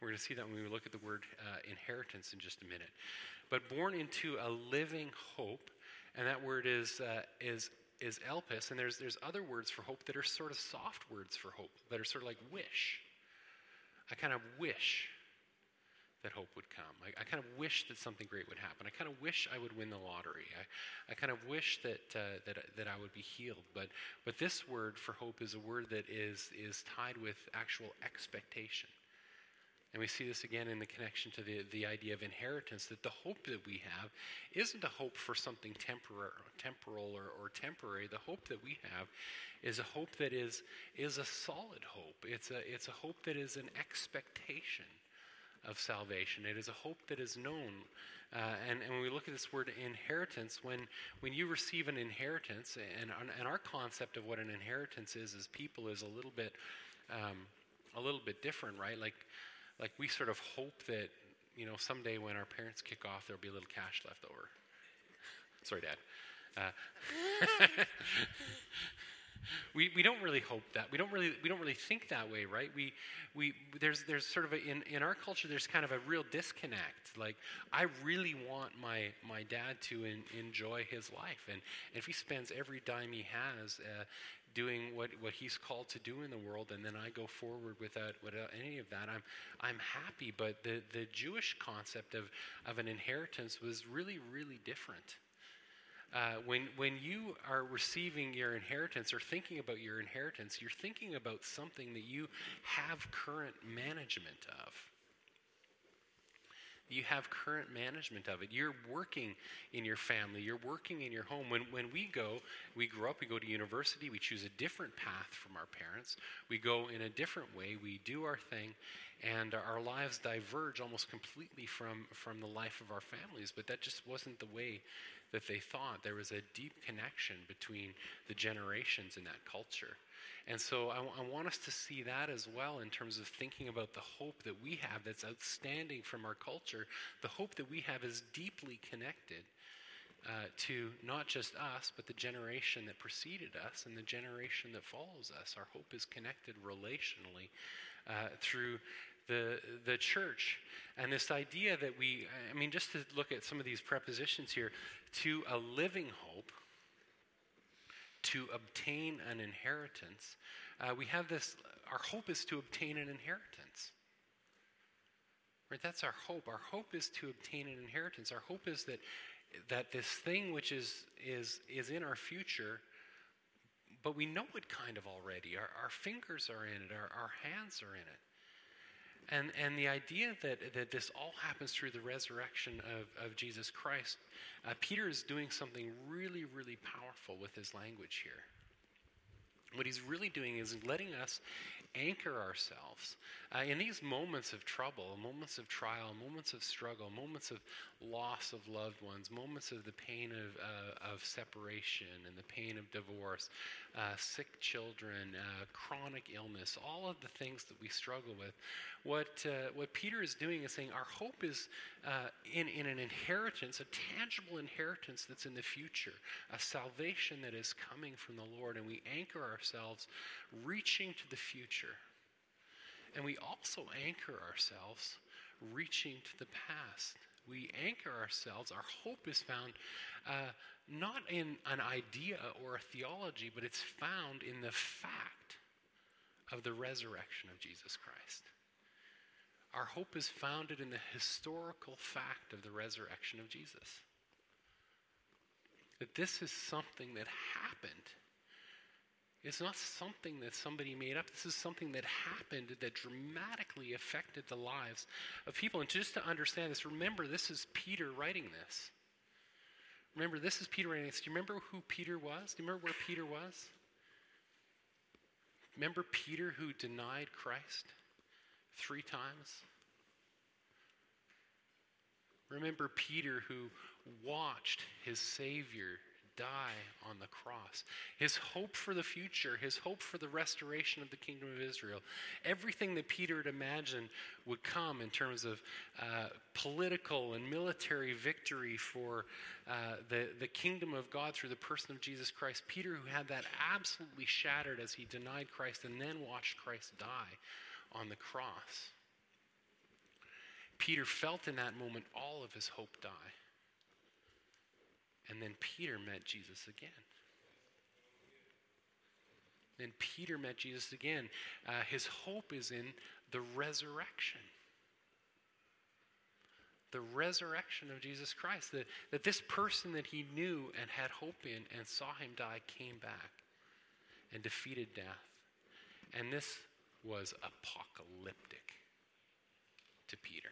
We're 0.05 0.11
going 0.11 0.19
to 0.19 0.23
see 0.23 0.35
that 0.35 0.45
when 0.45 0.61
we 0.61 0.69
look 0.69 0.85
at 0.85 0.91
the 0.91 0.99
word 0.99 1.23
uh, 1.41 1.57
inheritance 1.67 2.31
in 2.31 2.37
just 2.37 2.61
a 2.61 2.65
minute. 2.65 2.93
But 3.49 3.67
born 3.67 3.95
into 3.95 4.37
a 4.39 4.51
living 4.51 5.09
hope, 5.35 5.71
and 6.15 6.27
that 6.27 6.43
word 6.45 6.67
is, 6.67 7.01
uh, 7.01 7.23
is, 7.41 7.71
is 7.99 8.19
elpis, 8.29 8.69
and 8.69 8.77
there's, 8.77 8.99
there's 8.99 9.17
other 9.27 9.41
words 9.41 9.71
for 9.71 9.81
hope 9.81 10.05
that 10.05 10.15
are 10.15 10.21
sort 10.21 10.51
of 10.51 10.59
soft 10.59 11.09
words 11.09 11.35
for 11.35 11.49
hope, 11.57 11.71
that 11.89 11.99
are 11.99 12.03
sort 12.03 12.23
of 12.23 12.27
like 12.27 12.37
wish. 12.51 12.99
I 14.11 14.13
kind 14.13 14.31
of 14.31 14.41
wish 14.59 15.07
that 16.21 16.33
hope 16.33 16.49
would 16.55 16.69
come. 16.69 16.85
I, 17.03 17.19
I, 17.19 17.23
kind 17.23 17.43
of 17.43 17.49
wish 17.57 17.87
that 17.87 17.97
something 17.97 18.27
great 18.29 18.47
would 18.47 18.59
happen. 18.59 18.85
I 18.85 18.91
kind 18.91 19.09
of 19.09 19.19
wish 19.23 19.49
I 19.51 19.57
would 19.57 19.75
win 19.75 19.89
the 19.89 19.97
lottery. 19.97 20.45
I, 20.53 21.13
I 21.13 21.15
kind 21.15 21.31
of 21.31 21.39
wish 21.49 21.79
that, 21.81 22.15
uh, 22.15 22.37
that, 22.45 22.57
that 22.77 22.87
I 22.87 23.01
would 23.01 23.13
be 23.15 23.21
healed. 23.21 23.65
But, 23.73 23.87
but 24.23 24.37
this 24.37 24.69
word 24.69 24.99
for 24.99 25.13
hope 25.13 25.41
is 25.41 25.55
a 25.55 25.59
word 25.59 25.87
that 25.89 26.05
is, 26.07 26.51
is 26.53 26.83
tied 26.95 27.17
with 27.17 27.37
actual 27.55 27.87
expectation. 28.05 28.89
And 29.95 30.01
we 30.01 30.07
see 30.07 30.27
this 30.27 30.43
again 30.43 30.67
in 30.67 30.77
the 30.77 30.85
connection 30.85 31.31
to 31.37 31.41
the, 31.41 31.63
the 31.71 31.85
idea 31.85 32.13
of 32.13 32.21
inheritance 32.21 32.87
that 32.87 33.01
the 33.01 33.07
hope 33.07 33.37
that 33.45 33.65
we 33.65 33.81
have 33.97 34.09
isn't 34.51 34.83
a 34.83 34.89
hope 34.89 35.15
for 35.15 35.33
something 35.33 35.71
temporar- 35.71 36.35
temporal 36.61 37.13
or, 37.15 37.31
or 37.41 37.47
temporary. 37.57 38.05
The 38.07 38.17
hope 38.17 38.45
that 38.49 38.61
we 38.61 38.77
have 38.81 39.07
is 39.63 39.79
a 39.79 39.83
hope 39.83 40.09
that 40.17 40.33
is, 40.33 40.63
is 40.97 41.17
a 41.17 41.23
solid 41.23 41.79
hope. 41.87 42.25
It's 42.27 42.51
a, 42.51 42.57
it's 42.69 42.89
a 42.89 42.91
hope 42.91 43.15
that 43.23 43.37
is 43.37 43.55
an 43.55 43.69
expectation 43.79 44.83
of 45.65 45.79
salvation. 45.79 46.43
It 46.45 46.57
is 46.57 46.67
a 46.67 46.73
hope 46.73 46.97
that 47.07 47.21
is 47.21 47.37
known. 47.37 47.71
Uh, 48.35 48.39
and, 48.69 48.81
and 48.81 48.91
when 48.91 49.01
we 49.01 49.09
look 49.09 49.29
at 49.29 49.33
this 49.33 49.53
word 49.53 49.71
inheritance, 49.81 50.59
when, 50.61 50.79
when 51.21 51.31
you 51.31 51.47
receive 51.47 51.87
an 51.87 51.95
inheritance, 51.95 52.77
and, 53.01 53.11
and 53.39 53.47
our 53.47 53.59
concept 53.59 54.17
of 54.17 54.25
what 54.25 54.39
an 54.39 54.49
inheritance 54.49 55.15
is 55.15 55.33
as 55.33 55.47
people 55.47 55.87
is 55.87 56.01
a 56.01 56.17
little 56.17 56.33
bit, 56.35 56.51
um, 57.09 57.37
a 57.95 58.01
little 58.01 58.19
bit 58.25 58.41
different, 58.41 58.77
right? 58.77 58.99
Like, 58.99 59.13
like 59.79 59.91
we 59.97 60.07
sort 60.07 60.29
of 60.29 60.39
hope 60.55 60.83
that 60.87 61.09
you 61.55 61.65
know 61.65 61.75
someday 61.77 62.17
when 62.17 62.35
our 62.35 62.45
parents 62.45 62.81
kick 62.81 63.05
off 63.05 63.25
there'll 63.27 63.41
be 63.41 63.49
a 63.49 63.53
little 63.53 63.69
cash 63.73 64.01
left 64.05 64.23
over 64.25 64.49
sorry 65.63 65.81
dad 65.81 65.97
uh, 66.57 66.71
we, 69.75 69.91
we 69.95 70.03
don't 70.03 70.21
really 70.21 70.39
hope 70.39 70.63
that. 70.73 70.91
We 70.91 70.97
don't 70.97 71.11
really 71.11 71.31
we 71.43 71.49
don't 71.49 71.59
really 71.59 71.73
think 71.73 72.09
that 72.09 72.31
way, 72.31 72.45
right? 72.45 72.69
We 72.75 72.93
we 73.35 73.53
there's 73.79 74.03
there's 74.03 74.25
sort 74.25 74.45
of 74.45 74.53
a, 74.53 74.63
in 74.63 74.83
in 74.83 75.03
our 75.03 75.15
culture 75.15 75.47
there's 75.47 75.67
kind 75.67 75.83
of 75.83 75.91
a 75.91 75.99
real 76.07 76.23
disconnect. 76.31 77.17
Like 77.17 77.35
I 77.73 77.85
really 78.03 78.35
want 78.49 78.71
my 78.81 79.09
my 79.27 79.43
dad 79.43 79.81
to 79.89 80.05
in, 80.05 80.23
enjoy 80.39 80.85
his 80.89 81.11
life, 81.11 81.47
and 81.51 81.61
if 81.93 82.05
he 82.05 82.13
spends 82.13 82.51
every 82.57 82.81
dime 82.85 83.11
he 83.11 83.25
has. 83.31 83.79
Uh, 83.79 84.03
doing 84.55 84.95
what, 84.95 85.11
what 85.19 85.33
he's 85.33 85.57
called 85.57 85.89
to 85.89 85.99
do 85.99 86.23
in 86.23 86.31
the 86.31 86.37
world, 86.37 86.71
and 86.73 86.83
then 86.83 86.93
I 86.95 87.09
go 87.09 87.27
forward 87.27 87.75
without, 87.79 88.15
without 88.23 88.49
any 88.59 88.79
of 88.79 88.89
that, 88.89 89.07
I'm, 89.13 89.21
I'm 89.61 89.77
happy. 89.79 90.33
But 90.35 90.63
the, 90.63 90.81
the 90.93 91.05
Jewish 91.11 91.55
concept 91.59 92.15
of, 92.15 92.23
of 92.65 92.79
an 92.79 92.87
inheritance 92.87 93.61
was 93.61 93.85
really, 93.85 94.19
really 94.33 94.59
different. 94.65 95.17
Uh, 96.13 96.35
when, 96.45 96.69
when 96.77 96.93
you 97.03 97.35
are 97.49 97.65
receiving 97.65 98.33
your 98.33 98.55
inheritance 98.55 99.13
or 99.13 99.19
thinking 99.19 99.59
about 99.59 99.79
your 99.81 99.99
inheritance, 99.99 100.59
you're 100.61 100.69
thinking 100.81 101.15
about 101.15 101.43
something 101.43 101.93
that 101.93 102.05
you 102.05 102.27
have 102.63 103.05
current 103.11 103.55
management 103.65 104.47
of. 104.61 104.71
You 106.89 107.03
have 107.03 107.29
current 107.29 107.73
management 107.73 108.27
of 108.27 108.43
it. 108.43 108.49
You're 108.51 108.75
working 108.91 109.35
in 109.73 109.85
your 109.85 109.95
family. 109.95 110.41
You're 110.41 110.59
working 110.63 111.01
in 111.01 111.11
your 111.11 111.23
home. 111.23 111.49
When, 111.49 111.61
when 111.71 111.91
we 111.91 112.05
go, 112.13 112.41
we 112.75 112.87
grow 112.87 113.09
up, 113.09 113.21
we 113.21 113.27
go 113.27 113.39
to 113.39 113.47
university, 113.47 114.09
we 114.09 114.19
choose 114.19 114.43
a 114.43 114.49
different 114.49 114.95
path 114.95 115.29
from 115.31 115.57
our 115.57 115.65
parents. 115.65 116.17
We 116.49 116.57
go 116.57 116.87
in 116.93 117.01
a 117.01 117.09
different 117.09 117.55
way. 117.57 117.75
We 117.81 117.99
do 118.05 118.23
our 118.23 118.37
thing, 118.49 118.75
and 119.23 119.55
our 119.55 119.81
lives 119.81 120.19
diverge 120.19 120.79
almost 120.79 121.09
completely 121.09 121.65
from, 121.65 122.05
from 122.13 122.39
the 122.39 122.47
life 122.47 122.81
of 122.81 122.91
our 122.93 123.01
families. 123.01 123.51
But 123.55 123.67
that 123.67 123.81
just 123.81 124.07
wasn't 124.07 124.39
the 124.39 124.55
way 124.55 124.81
that 125.31 125.47
they 125.47 125.59
thought. 125.59 126.03
There 126.03 126.15
was 126.15 126.31
a 126.31 126.41
deep 126.53 126.73
connection 126.85 127.37
between 127.47 127.93
the 128.27 128.33
generations 128.35 129.17
in 129.17 129.23
that 129.23 129.43
culture. 129.51 129.97
And 130.47 130.61
so 130.61 130.89
I, 130.89 130.97
I, 130.97 131.27
want 131.27 131.47
us 131.47 131.57
to 131.65 131.71
see 131.71 132.03
that 132.03 132.29
as 132.29 132.47
well 132.47 132.79
in 132.79 132.89
terms 132.89 133.17
of 133.17 133.27
thinking 133.27 133.67
about 133.67 133.93
the 133.93 134.01
hope 134.19 134.43
that 134.43 134.61
we 134.63 134.79
have 134.81 135.01
that's 135.03 135.25
outstanding 135.25 136.03
from 136.03 136.23
our 136.23 136.35
culture. 136.35 136.85
The 137.23 137.27
hope 137.27 137.55
that 137.55 137.69
we 137.69 137.81
have 137.87 138.03
is 138.03 138.21
deeply 138.33 138.79
connected 138.87 139.43
uh, 140.27 140.45
to 140.57 140.89
not 141.03 141.27
just 141.27 141.55
us, 141.55 141.91
but 141.95 142.05
the 142.05 142.13
generation 142.13 142.85
that 142.85 142.99
preceded 142.99 143.51
us 143.65 143.85
and 143.87 143.97
the 143.97 144.03
generation 144.03 144.71
that 144.73 144.83
follows 144.83 145.31
us. 145.41 145.55
Our 145.57 145.67
hope 145.73 145.93
is 145.93 146.05
connected 146.05 146.55
relationally 146.63 147.49
uh, 148.07 148.29
through 148.39 148.77
the, 149.27 149.59
the 149.85 149.97
church. 149.97 150.57
And 150.97 151.11
this 151.11 151.31
idea 151.31 151.77
that 151.77 151.97
we, 151.97 152.27
I 152.51 152.57
mean, 152.57 152.71
just 152.71 152.91
to 152.91 152.99
look 153.15 153.31
at 153.31 153.43
some 153.43 153.59
of 153.59 153.65
these 153.65 153.81
prepositions 153.81 154.51
here, 154.51 154.71
to 155.23 155.43
a 155.51 155.57
living 155.57 156.07
hope, 156.21 156.51
to 158.25 158.45
obtain 158.53 159.19
an 159.31 159.39
inheritance, 159.39 160.35
uh, 160.81 160.93
we 160.97 161.05
have 161.05 161.27
this, 161.27 161.55
our 161.91 161.99
hope 161.99 162.29
is 162.29 162.45
to 162.45 162.59
obtain 162.59 162.97
an 162.97 163.09
inheritance. 163.09 163.91
Right? 165.69 165.79
That's 165.81 166.03
our 166.03 166.13
hope. 166.27 166.47
Our 166.47 166.61
hope 166.71 166.93
is 166.93 167.09
to 167.19 167.29
obtain 167.29 167.67
an 167.67 167.77
inheritance. 167.81 168.31
Our 168.31 168.43
hope 168.47 168.67
is 168.67 168.83
that, 168.85 168.99
that 169.69 169.91
this 169.91 170.05
thing 170.05 170.53
which 170.53 170.71
is, 170.71 171.05
is, 171.25 171.59
is 171.69 171.89
in 171.89 172.03
our 172.03 172.15
future, 172.15 172.81
but 174.03 174.15
we 174.15 174.25
know 174.25 174.45
it 174.55 174.69
kind 174.69 174.97
of 174.97 175.07
already. 175.07 175.57
Our, 175.57 175.69
our 175.83 175.89
fingers 175.89 176.49
are 176.49 176.65
in 176.65 176.83
it, 176.83 176.91
our, 176.91 177.09
our 177.19 177.31
hands 177.43 177.81
are 177.81 177.95
in 177.95 178.01
it. 178.01 178.19
And, 179.29 179.51
and 179.63 179.77
the 179.77 179.87
idea 179.87 180.33
that, 180.43 180.59
that 180.73 180.91
this 180.91 181.11
all 181.15 181.33
happens 181.41 181.71
through 181.71 181.91
the 181.91 182.01
resurrection 182.01 182.79
of, 182.99 183.25
of 183.25 183.35
Jesus 183.35 183.71
Christ, 183.71 184.17
uh, 184.67 184.73
Peter 184.81 185.09
is 185.09 185.23
doing 185.23 185.49
something 185.49 185.91
really, 186.07 186.45
really 186.45 186.77
powerful 186.83 187.35
with 187.41 187.55
his 187.55 187.73
language 187.73 188.21
here. 188.23 188.43
What 189.75 189.85
he's 189.85 190.01
really 190.01 190.29
doing 190.29 190.57
is 190.57 190.77
letting 190.85 191.13
us 191.15 191.41
anchor 191.99 192.39
ourselves 192.39 193.15
uh, 193.53 193.63
in 193.63 193.77
these 193.77 194.01
moments 194.01 194.53
of 194.53 194.65
trouble, 194.65 195.17
moments 195.21 195.57
of 195.57 195.67
trial, 195.67 196.13
moments 196.21 196.53
of 196.53 196.63
struggle, 196.63 197.09
moments 197.09 197.51
of 197.51 197.59
loss 198.01 198.53
of 198.53 198.67
loved 198.67 199.01
ones, 199.01 199.31
moments 199.31 199.71
of 199.71 199.85
the 199.85 199.91
pain 199.93 200.31
of, 200.31 200.57
uh, 200.61 201.13
of 201.13 201.23
separation 201.23 202.07
and 202.27 202.35
the 202.37 202.43
pain 202.43 202.77
of 202.77 202.89
divorce, 202.91 203.49
uh, 203.97 204.13
sick 204.17 204.59
children, 204.59 205.35
uh, 205.35 205.65
chronic 205.73 206.25
illness, 206.33 206.77
all 206.85 207.07
of 207.07 207.15
the 207.21 207.29
things 207.39 207.63
that 207.65 207.79
we 207.81 207.87
struggle 207.87 208.33
with. 208.37 208.53
What, 209.03 209.45
uh, 209.45 209.69
what 209.75 209.93
Peter 209.93 210.21
is 210.21 210.33
doing 210.33 210.63
is 210.63 210.71
saying 210.71 210.89
our 210.91 211.07
hope 211.09 211.43
is 211.43 211.69
uh, 212.05 212.29
in, 212.53 212.67
in 212.67 212.87
an 212.87 212.99
inheritance, 212.99 213.79
a 213.79 213.85
tangible 214.17 214.57
inheritance 214.57 215.25
that's 215.29 215.45
in 215.45 215.53
the 215.53 215.61
future, 215.61 216.13
a 216.51 216.59
salvation 216.59 217.37
that 217.43 217.53
is 217.53 217.73
coming 217.73 218.13
from 218.17 218.35
the 218.35 218.59
Lord, 218.59 218.77
and 218.77 218.87
we 218.87 219.01
anchor 219.17 219.43
ourselves 219.43 220.07
reaching 220.65 221.13
to 221.13 221.29
the 221.29 221.35
future. 221.35 221.84
And 223.15 223.23
we 223.23 223.37
also 223.37 223.85
anchor 224.05 224.39
ourselves 224.49 225.15
reaching 225.73 226.15
to 226.23 226.39
the 226.39 226.51
past. 226.67 227.15
We 227.49 227.69
anchor 227.85 228.11
ourselves, 228.21 228.71
our 228.71 228.85
hope 229.03 229.27
is 229.27 229.41
found 229.41 229.73
uh, 230.27 230.51
not 230.89 231.21
in 231.29 231.57
an 231.71 231.79
idea 231.79 232.37
or 232.63 232.75
a 232.75 232.79
theology, 232.79 233.51
but 233.53 233.63
it's 233.63 233.83
found 233.99 234.43
in 234.43 234.61
the 234.61 234.71
fact 234.71 235.57
of 236.51 236.63
the 236.63 236.73
resurrection 236.73 237.49
of 237.51 237.59
Jesus 237.59 237.97
Christ. 237.97 238.43
Our 239.73 239.85
hope 239.85 240.15
is 240.15 240.29
founded 240.29 240.79
in 240.79 240.89
the 240.89 241.03
historical 241.13 241.95
fact 241.97 242.53
of 242.53 242.63
the 242.63 242.71
resurrection 242.71 243.39
of 243.39 243.49
Jesus. 243.49 244.01
That 245.99 246.15
this 246.15 246.41
is 246.41 246.51
something 246.51 247.13
that 247.15 247.27
happened 247.27 248.09
it's 249.47 249.61
not 249.61 249.77
something 249.77 250.39
that 250.39 250.55
somebody 250.55 250.95
made 250.95 251.17
up. 251.17 251.29
This 251.29 251.45
is 251.45 251.55
something 251.55 251.91
that 251.91 252.03
happened 252.03 252.75
that 252.79 252.93
dramatically 252.95 253.93
affected 253.93 254.43
the 254.47 254.55
lives 254.55 255.05
of 255.45 255.53
people. 255.53 255.81
And 255.81 255.89
just 255.89 256.15
to 256.15 256.27
understand 256.27 256.71
this, 256.71 256.85
remember 256.85 257.27
this 257.27 257.51
is 257.51 257.67
Peter 257.73 258.11
writing 258.11 258.45
this. 258.65 258.89
Remember, 260.15 260.39
this 260.39 260.61
is 260.61 260.67
Peter 260.67 260.89
writing 260.89 261.05
this. 261.05 261.19
Do 261.19 261.29
you 261.29 261.35
remember 261.35 261.61
who 261.71 261.81
Peter 261.87 262.17
was? 262.17 262.53
Do 262.53 262.63
you 262.63 262.67
remember 262.67 262.85
where 262.85 262.93
Peter 263.05 263.25
was? 263.25 263.67
Remember 265.75 266.05
Peter 266.11 266.53
who 266.57 266.71
denied 266.73 267.27
Christ 267.33 267.85
three 268.77 269.01
times? 269.01 269.63
Remember 272.49 272.89
Peter 272.95 273.43
who 273.47 273.69
watched 274.23 274.81
his 275.03 275.19
Savior 275.19 275.99
die 276.37 276.75
on 277.09 277.17
the 277.19 277.27
cross. 277.27 277.83
His 278.17 278.35
hope 278.35 278.75
for 278.75 278.93
the 278.93 279.03
future, 279.03 279.57
his 279.61 279.77
hope 279.77 280.01
for 280.01 280.17
the 280.17 280.27
restoration 280.27 281.01
of 281.01 281.09
the 281.09 281.15
kingdom 281.15 281.49
of 281.55 281.61
Israel, 281.61 281.99
everything 282.43 282.95
that 282.95 283.07
Peter 283.07 283.37
had 283.37 283.47
imagined 283.47 284.09
would 284.45 284.63
come 284.63 285.01
in 285.01 285.09
terms 285.09 285.45
of 285.45 285.61
uh, 286.01 286.27
political 286.53 287.33
and 287.33 287.49
military 287.49 288.13
victory 288.13 288.77
for 288.77 289.25
uh, 289.69 289.95
the, 290.09 290.27
the 290.39 290.47
kingdom 290.47 290.93
of 290.93 291.09
God 291.09 291.33
through 291.33 291.49
the 291.49 291.55
person 291.55 291.91
of 291.91 292.01
Jesus 292.01 292.31
Christ. 292.31 292.63
Peter, 292.67 292.93
who 292.93 293.07
had 293.09 293.27
that 293.27 293.45
absolutely 293.73 294.25
shattered 294.25 294.79
as 294.79 294.93
he 294.93 295.05
denied 295.05 295.47
Christ 295.51 295.85
and 295.85 295.99
then 295.99 296.17
watched 296.27 296.57
Christ 296.57 296.91
die 296.97 297.37
on 297.91 298.09
the 298.09 298.15
cross. 298.15 298.89
Peter 300.77 301.05
felt 301.05 301.47
in 301.47 301.55
that 301.55 301.77
moment 301.79 302.05
all 302.13 302.43
of 302.43 302.53
his 302.53 302.67
hope 302.67 302.97
die. 303.01 303.09
And 305.29 305.41
then 305.41 305.55
Peter 305.59 305.97
met 305.97 306.23
Jesus 306.25 306.65
again. 306.67 306.89
Then 309.77 309.91
Peter 309.99 310.37
met 310.37 310.57
Jesus 310.57 310.91
again. 310.91 311.29
Uh, 311.67 311.71
his 311.89 312.05
hope 312.05 312.53
is 312.53 312.71
in 312.71 312.93
the 313.31 313.41
resurrection. 313.55 314.41
The 316.91 317.01
resurrection 317.01 317.91
of 317.91 317.99
Jesus 317.99 318.33
Christ. 318.33 318.71
That, 318.71 318.85
that 319.11 319.23
this 319.23 319.41
person 319.49 319.91
that 319.93 320.07
he 320.07 320.25
knew 320.33 320.71
and 320.79 320.89
had 320.89 321.11
hope 321.11 321.43
in 321.43 321.65
and 321.77 321.87
saw 321.87 322.13
him 322.19 322.31
die 322.37 322.61
came 322.67 322.97
back 323.01 323.31
and 324.33 324.41
defeated 324.41 324.93
death. 324.93 325.03
And 326.13 326.31
this 326.31 326.57
was 327.03 327.33
apocalyptic 327.43 328.63
to 330.07 330.17
Peter. 330.17 330.49